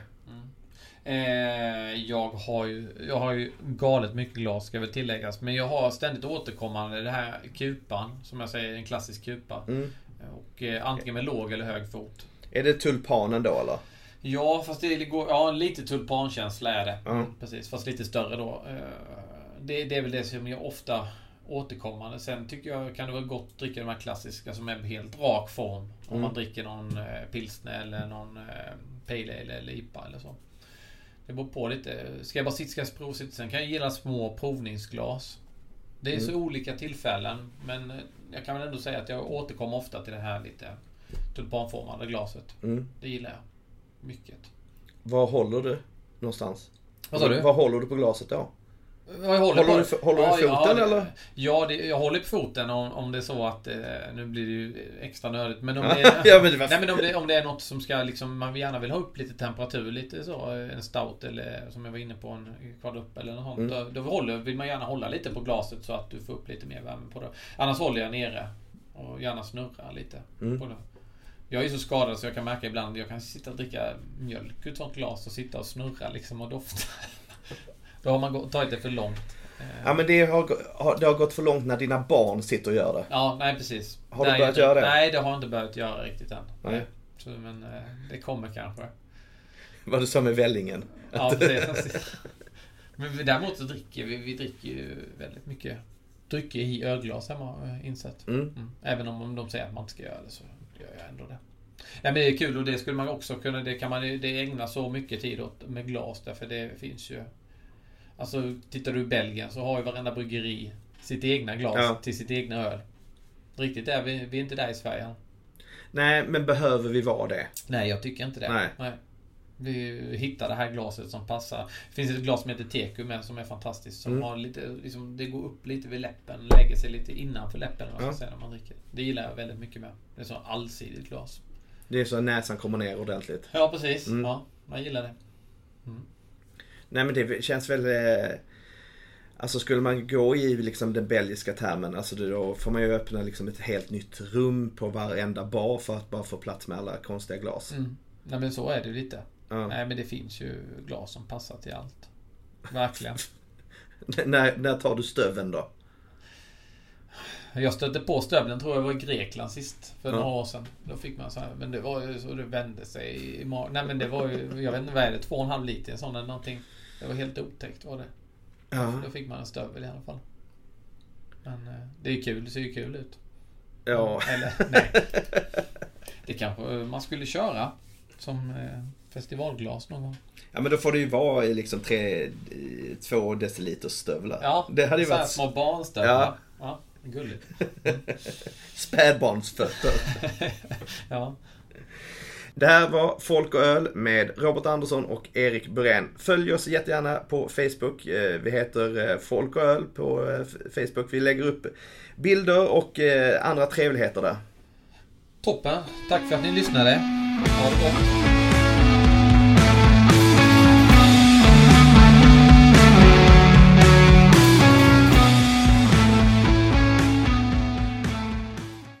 Eh, 1.04 1.94
jag, 2.06 2.28
har 2.28 2.66
ju, 2.66 2.88
jag 3.08 3.16
har 3.18 3.32
ju 3.32 3.52
galet 3.66 4.14
mycket 4.14 4.34
glas 4.34 4.66
ska 4.66 4.80
väl 4.80 4.92
tilläggas. 4.92 5.40
Men 5.40 5.54
jag 5.54 5.68
har 5.68 5.90
ständigt 5.90 6.24
återkommande 6.24 7.02
det 7.02 7.10
här 7.10 7.40
kupan. 7.54 8.20
Som 8.24 8.40
jag 8.40 8.48
säger, 8.48 8.74
en 8.74 8.84
klassisk 8.84 9.24
kupa. 9.24 9.64
Mm. 9.68 9.92
Och 10.34 10.62
eh, 10.62 10.86
antingen 10.86 11.14
med 11.14 11.24
låg 11.24 11.52
eller 11.52 11.64
hög 11.64 11.90
fot. 11.90 12.26
Är 12.50 12.62
det 12.62 12.72
tulpanen 12.74 13.42
då 13.42 13.60
eller? 13.60 13.76
Ja, 14.20 14.62
fast 14.66 14.80
det 14.80 15.04
går... 15.04 15.28
Ja, 15.28 15.50
lite 15.50 15.82
tulpankänsla 15.82 16.70
är 16.70 16.86
det. 16.86 16.98
Ja. 17.04 17.26
Precis, 17.40 17.70
fast 17.70 17.86
lite 17.86 18.04
större 18.04 18.36
då. 18.36 18.64
Eh, 18.68 18.74
Det, 19.60 19.84
det 19.84 19.96
är 19.96 20.02
väl 20.02 20.10
det 20.10 20.24
som 20.24 20.48
jag 20.48 20.64
ofta 20.66 21.08
återkommande. 21.48 22.18
Sen 22.20 22.48
tycker 22.48 22.70
jag 22.70 22.96
kan 22.96 23.06
det 23.06 23.12
vara 23.12 23.22
gott 23.22 23.48
att 23.52 23.58
dricka 23.58 23.80
de 23.80 23.88
här 23.88 23.98
klassiska 24.00 24.54
som 24.54 24.68
är 24.68 24.78
helt 24.78 25.18
rak 25.20 25.50
form. 25.50 25.82
Om 25.82 25.90
Mm. 26.10 26.20
man 26.20 26.34
dricker 26.34 26.64
någon 26.64 26.98
eh, 26.98 27.22
pilsner 27.32 27.82
eller 27.82 28.06
någon 28.06 28.36
eh, 28.36 28.42
pale 29.06 29.40
ale 29.40 29.52
eller 29.58 29.72
IPA 29.72 30.04
eller 30.06 30.18
så. 30.18 30.34
Det 31.26 31.32
beror 31.32 31.46
på 31.48 31.68
lite. 31.68 32.06
Ska 32.22 32.38
jag 32.38 32.46
bara 32.46 32.52
sitta, 32.54 32.84
ska 32.84 33.04
jag? 33.04 33.16
Sen 33.16 33.50
kan 33.50 33.60
jag 33.60 33.68
gilla 33.70 33.90
små 33.90 34.36
provningsglas. 34.36 35.38
Det 36.00 36.14
är 36.14 36.20
så 36.20 36.34
olika 36.34 36.76
tillfällen. 36.76 37.50
Men 37.66 37.90
eh, 37.90 37.96
jag 38.32 38.44
kan 38.44 38.58
väl 38.58 38.66
ändå 38.68 38.78
säga 38.80 38.98
att 39.02 39.08
jag 39.08 39.30
återkommer 39.32 39.76
ofta 39.76 40.02
till 40.04 40.12
det 40.12 40.18
här 40.20 40.40
lite 40.40 40.68
tulpanformade 41.34 42.06
glaset. 42.06 42.54
Mm. 42.62 42.88
Det 43.00 43.08
gillar 43.08 43.30
jag. 43.30 43.38
Mycket. 44.08 44.36
Var 45.02 45.26
håller 45.26 45.62
du 45.62 45.78
någonstans? 46.20 46.70
Vad 47.10 47.20
sa 47.20 47.28
du? 47.28 47.40
Var 47.40 47.52
håller 47.54 47.80
du 47.80 47.86
på 47.86 47.94
glaset 47.94 48.28
då? 48.28 48.48
Jag 49.22 49.38
håller 49.38 49.38
Håller 49.64 49.84
du- 49.90 50.06
håller 50.06 50.36
du 50.36 50.48
foten, 50.48 50.76
ja, 50.78 50.84
eller? 50.84 51.06
Ja, 51.34 51.66
det, 51.66 51.74
jag 51.74 51.98
håller 51.98 52.18
på 52.18 52.24
foten 52.26 52.70
om, 52.70 52.92
om 52.92 53.12
det 53.12 53.18
är 53.18 53.22
så 53.22 53.46
att... 53.46 53.66
Eh, 53.66 53.74
nu 54.14 54.26
blir 54.26 54.46
det 54.46 54.52
ju 54.52 54.74
extra 55.00 55.30
nördigt. 55.30 55.62
Men 55.62 55.78
om 55.78 55.82
det 55.96 56.02
är, 56.02 56.22
ja, 56.24 56.40
men 56.42 56.52
det 56.52 56.58
var- 56.58 56.68
nej, 56.68 56.80
men 56.80 56.90
om, 56.90 56.96
det, 56.96 57.14
om 57.14 57.26
det 57.26 57.34
är 57.34 57.44
något 57.44 57.62
som 57.62 57.80
ska 57.80 57.96
liksom... 58.02 58.38
Man 58.38 58.56
gärna 58.56 58.78
vill 58.78 58.90
ha 58.90 58.98
upp 58.98 59.16
lite 59.18 59.34
temperatur. 59.34 59.92
Lite 59.92 60.24
så. 60.24 60.50
En 60.50 60.82
stout 60.82 61.24
eller 61.24 61.70
som 61.70 61.84
jag 61.84 61.92
var 61.92 61.98
inne 61.98 62.14
på 62.14 62.28
en 62.28 62.54
quadruple 62.80 63.22
eller 63.22 63.32
något 63.34 63.44
sånt. 63.44 63.58
Mm. 63.72 63.84
Då, 63.94 64.00
då 64.02 64.10
håller, 64.10 64.36
vill 64.36 64.56
man 64.56 64.66
gärna 64.66 64.84
hålla 64.84 65.08
lite 65.08 65.30
på 65.30 65.40
glaset 65.40 65.84
så 65.84 65.92
att 65.92 66.10
du 66.10 66.20
får 66.20 66.32
upp 66.32 66.48
lite 66.48 66.66
mer 66.66 66.82
värme 66.82 67.06
på 67.12 67.20
det. 67.20 67.28
Annars 67.56 67.78
håller 67.78 68.00
jag 68.00 68.10
nere. 68.10 68.48
Och 68.94 69.22
gärna 69.22 69.42
snurra 69.42 69.90
lite 69.94 70.18
Mm. 70.40 70.58
på 70.60 70.66
det. 70.66 70.74
Jag 71.48 71.64
är 71.64 71.68
så 71.68 71.78
skadad 71.78 72.18
så 72.18 72.26
jag 72.26 72.34
kan 72.34 72.44
märka 72.44 72.66
ibland 72.66 72.96
jag 72.96 73.08
kan 73.08 73.20
sitta 73.20 73.50
och 73.50 73.56
dricka 73.56 73.82
mjölk 74.20 74.54
ur 74.66 74.70
ett 74.72 74.76
sånt 74.78 74.94
glas 74.94 75.26
och 75.26 75.32
sitta 75.32 75.58
och 75.58 75.66
snurra 75.66 76.08
liksom 76.08 76.40
och 76.40 76.48
dofta. 76.50 76.88
Då 78.04 78.10
har 78.10 78.18
man 78.18 78.50
tagit 78.50 78.70
det 78.70 78.76
för 78.76 78.90
långt. 78.90 79.36
Eh, 79.60 79.66
Ja 79.84 79.94
men 79.94 80.06
det 80.06 80.24
har, 80.24 81.00
det 81.00 81.06
har 81.06 81.14
gått 81.14 81.32
för 81.32 81.42
långt 81.42 81.66
när 81.66 81.76
dina 81.76 82.00
barn 82.00 82.42
sitter 82.42 82.70
och 82.70 82.76
gör 82.76 82.92
det. 82.92 83.04
Ja, 83.10 83.36
nej 83.38 83.54
precis. 83.54 83.98
Har 84.10 84.24
du 84.24 84.30
nej, 84.30 84.40
börjat 84.40 84.56
göra 84.56 84.74
det? 84.74 84.80
Nej, 84.80 85.10
det 85.10 85.18
har 85.18 85.30
jag 85.30 85.38
inte 85.38 85.48
börjat 85.48 85.76
göra 85.76 86.02
riktigt 86.02 86.30
än. 86.30 86.44
Nej. 86.62 86.86
Så, 87.18 87.30
men 87.30 87.62
eh, 87.62 87.82
det 88.10 88.18
kommer 88.18 88.54
kanske. 88.54 88.82
Vad 89.84 90.00
du 90.00 90.06
sa 90.06 90.20
med 90.20 90.36
vällingen. 90.36 90.84
Ja, 91.12 91.34
precis. 91.38 92.16
men 92.96 93.26
däremot 93.26 93.56
så 93.56 93.64
dricker 93.64 94.04
vi, 94.04 94.16
vi 94.16 94.36
dricker 94.36 94.68
ju 94.68 94.96
väldigt 95.18 95.46
mycket 95.46 95.78
drycker 96.28 96.58
i 96.58 96.84
ölglas 96.84 97.28
hemma 97.28 97.44
har 97.44 97.66
jag 97.66 97.84
insett. 97.84 98.28
Mm. 98.28 98.40
Mm. 98.40 98.70
Även 98.82 99.08
om 99.08 99.34
de 99.34 99.50
säger 99.50 99.64
att 99.64 99.72
man 99.72 99.82
inte 99.82 99.92
ska 99.92 100.02
göra 100.02 100.22
det 100.24 100.30
så 100.30 100.44
gör 100.80 100.88
jag 100.98 101.08
ändå 101.08 101.26
det. 101.26 101.38
Ja, 101.76 101.84
men 102.02 102.14
det 102.14 102.26
är 102.26 102.36
kul 102.36 102.56
och 102.56 102.64
det 102.64 102.78
skulle 102.78 102.96
man 102.96 103.08
också 103.08 103.34
kunna, 103.34 103.62
det 103.62 103.74
kan 103.74 103.90
man 103.90 104.02
det 104.02 104.40
ägna 104.40 104.66
så 104.66 104.88
mycket 104.88 105.20
tid 105.20 105.40
åt 105.40 105.68
med 105.68 105.86
glas 105.86 106.22
därför 106.24 106.46
det 106.46 106.70
finns 106.78 107.10
ju 107.10 107.22
Alltså 108.16 108.54
tittar 108.70 108.92
du 108.92 109.00
i 109.00 109.04
Belgien 109.04 109.50
så 109.50 109.60
har 109.64 109.78
ju 109.78 109.84
varenda 109.84 110.12
bryggeri 110.14 110.72
sitt 111.00 111.24
egna 111.24 111.56
glas 111.56 111.74
Ja. 111.78 111.94
till 112.02 112.16
sitt 112.18 112.30
egna 112.30 112.56
öl. 112.56 112.78
Riktigt 113.56 113.86
där, 113.86 114.02
vi, 114.02 114.24
vi 114.30 114.38
är 114.38 114.42
inte 114.42 114.54
där 114.54 114.68
i 114.70 114.74
Sverige. 114.74 115.14
Nej 115.90 116.26
men 116.28 116.46
behöver 116.46 116.88
vi 116.90 117.00
vara 117.02 117.28
det? 117.28 117.46
Nej, 117.66 117.88
jag 117.88 118.02
tycker 118.02 118.26
inte 118.26 118.40
det. 118.40 118.68
Nej. 118.78 118.92
Vi 119.56 120.16
hittar 120.16 120.48
det 120.48 120.54
här 120.54 120.70
glaset 120.72 121.10
som 121.10 121.26
passar. 121.26 121.70
Det 121.88 121.94
finns 121.94 122.10
ett 122.10 122.22
glas 122.22 122.40
som 122.42 122.50
heter 122.50 122.64
Teku 122.64 123.04
med 123.04 123.24
som 123.24 123.38
är 123.38 123.44
fantastiskt. 123.44 124.00
Som 124.02 124.12
Mm. 124.12 124.22
har 124.24 124.36
lite, 124.36 124.68
liksom, 124.82 125.16
det 125.16 125.26
går 125.26 125.44
upp 125.44 125.66
lite 125.66 125.88
vid 125.88 126.00
läppen. 126.00 126.46
Lägger 126.46 126.76
sig 126.76 126.90
lite 126.90 127.12
innanför 127.20 127.58
läppen 127.58 127.88
Ja. 128.00 128.12
säga, 128.14 128.30
när 128.30 128.36
man 128.36 128.50
dricker. 128.50 128.76
Det 128.90 129.02
gillar 129.02 129.22
jag 129.22 129.34
väldigt 129.36 129.58
mycket 129.58 129.80
med. 129.82 129.90
Det 130.14 130.20
är 130.20 130.24
så 130.24 130.34
allsidigt 130.34 131.08
glas. 131.08 131.40
Det 131.88 132.00
är 132.00 132.04
så 132.04 132.16
att 132.16 132.24
näsan 132.24 132.56
kommer 132.56 132.78
ner 132.78 132.98
ordentligt. 133.00 133.48
Ja, 133.52 133.68
precis. 133.72 134.06
Mm. 134.06 134.24
Ja, 134.24 134.44
jag 134.70 134.82
gillar 134.82 135.02
det. 135.02 135.14
Nej 136.88 137.04
men 137.04 137.14
det 137.14 137.44
känns 137.44 137.70
väl... 137.70 137.86
eh, 137.86 138.36
Alltså 139.36 139.58
skulle 139.60 139.80
man 139.80 140.06
gå 140.06 140.36
i 140.36 140.56
liksom 140.56 140.92
den 140.92 141.06
belgiska 141.08 141.52
termen, 141.52 141.94
alltså 141.94 142.16
då 142.16 142.54
får 142.54 142.70
man 142.70 142.82
ju 142.82 142.92
öppna 142.94 143.22
liksom 143.22 143.48
ett 143.48 143.58
helt 143.60 143.90
nytt 143.90 144.20
rum 144.20 144.70
på 144.76 144.88
varenda 144.88 145.44
bar 145.44 145.78
för 145.78 145.96
att 145.96 146.10
bara 146.10 146.22
få 146.22 146.36
plats 146.36 146.68
med 146.68 146.78
alla 146.78 146.96
konstiga 146.96 147.38
glas. 147.40 147.72
Mm. 147.72 147.96
Nej 148.24 148.40
men 148.40 148.52
så 148.52 148.68
är 148.68 148.80
det 148.82 148.88
ju 148.88 148.94
lite. 148.94 149.22
Ja. 149.48 149.66
Nej 149.66 149.86
men 149.86 149.96
det 149.96 150.02
finns 150.04 150.40
ju 150.40 150.54
glas 150.86 151.12
som 151.12 151.26
passar 151.26 151.56
till 151.56 151.72
allt. 151.72 152.08
Verkligen. 152.72 153.16
när, 154.26 154.56
när 154.56 154.74
tar 154.78 154.96
du 154.96 155.02
stöven 155.02 155.50
då? 155.50 155.68
Jag 157.52 157.74
stötte 157.74 158.00
på 158.00 158.20
stövlen 158.20 158.60
tror 158.60 158.74
jag 158.74 158.82
var 158.82 158.92
i 158.92 158.94
Grekland 158.94 159.50
sist. 159.50 159.94
För 160.02 160.08
Ja. 160.08 160.14
några 160.14 160.28
år 160.28 160.44
sedan. 160.44 160.66
Då 160.84 160.96
fick 160.96 161.18
man 161.18 161.30
så 161.30 161.40
här, 161.40 161.50
men 161.58 161.70
det 161.70 161.80
var 161.80 162.02
ju 162.06 162.18
så 162.18 162.34
det 162.34 162.42
vände 162.44 162.84
sig 162.86 163.40
i 163.40 163.44
magen. 163.44 163.72
Nej 163.72 163.84
men 163.86 163.98
det 163.98 164.08
var 164.08 164.28
ju, 164.28 164.62
jag 164.62 164.72
vet 164.72 164.80
inte 164.80 164.94
vad 164.94 165.02
är 165.02 165.10
det, 165.12 165.18
två 165.18 165.36
och 165.36 165.44
en 165.44 165.50
halv 165.50 165.64
liter 165.64 165.96
sån 165.96 166.16
eller 166.16 166.26
någonting. 166.28 166.60
Det 167.04 167.08
var 167.08 167.14
helt 167.14 167.38
otäckt 167.38 167.84
var 167.84 167.98
det. 167.98 168.04
Ja. 168.70 169.00
Då 169.04 169.10
fick 169.10 169.28
man 169.28 169.38
en 169.38 169.46
stövel 169.46 169.84
i 169.84 169.86
alla 169.86 170.00
fall. 170.00 170.18
Men 171.42 171.68
eh, 171.68 171.86
det 172.02 172.10
är 172.18 172.22
kul, 172.22 172.44
det 172.44 172.50
ser 172.50 172.60
ju 172.60 172.72
kul 172.74 172.96
ut. 172.96 173.18
Ja. 173.84 174.20
Eller 174.28 174.52
nej. 174.70 174.90
Det 176.26 176.34
kanske 176.34 176.62
man 176.62 177.02
skulle 177.02 177.26
köra 177.26 177.72
som 178.18 178.50
eh, 178.50 178.84
festivalglas 179.10 179.88
någon 179.88 180.02
gång. 180.02 180.16
ja 180.52 180.60
men 180.60 180.70
då 180.70 180.76
får 180.76 180.92
det 180.92 180.98
ju 180.98 181.08
vara 181.08 181.44
i 181.44 181.54
liksom 181.54 181.80
tre, 181.80 182.30
två 183.00 183.34
deciliter 183.34 183.88
stövlar. 183.88 184.38
Ja, 184.42 184.68
det 184.72 184.86
hade 184.86 185.02
ju 185.02 185.08
varit 185.08 185.28
små 185.30 185.50
barnstövlar. 185.50 186.12
Ja. 186.12 186.36
Ja. 186.60 186.80
gulligt. 187.04 187.44
spädbarnsfötter. 188.74 189.92
Ja. 191.08 191.36
Det 192.56 192.66
här 192.66 192.88
var 192.88 193.18
Folk 193.20 193.54
och 193.54 193.60
öl 193.60 193.88
med 193.94 194.30
Robert 194.38 194.66
Andersson 194.66 195.04
och 195.04 195.28
Erik 195.32 195.68
Burén. 195.68 196.08
Följ 196.18 196.52
oss 196.52 196.68
jättegärna 196.68 197.16
på 197.16 197.48
Facebook. 197.48 198.06
Eh, 198.06 198.40
vi 198.42 198.50
heter 198.50 199.10
eh, 199.10 199.18
Folk 199.18 199.56
och 199.56 199.62
öl 199.62 199.84
på 199.94 200.30
eh, 200.30 200.46
Facebook. 200.74 201.06
Vi 201.10 201.20
lägger 201.20 201.42
upp 201.42 201.66
bilder 202.16 202.68
och 202.68 203.00
andra 203.40 203.66
trevligheter 203.66 204.22
där. 204.22 204.36
Toppen. 205.44 205.82
Tack 206.08 206.22
för 206.28 206.36
att 206.36 206.42
ni 206.42 206.52
lyssnade. 206.52 206.90
Ha 206.90 207.70
det 207.70 207.76
gott. 207.76 208.43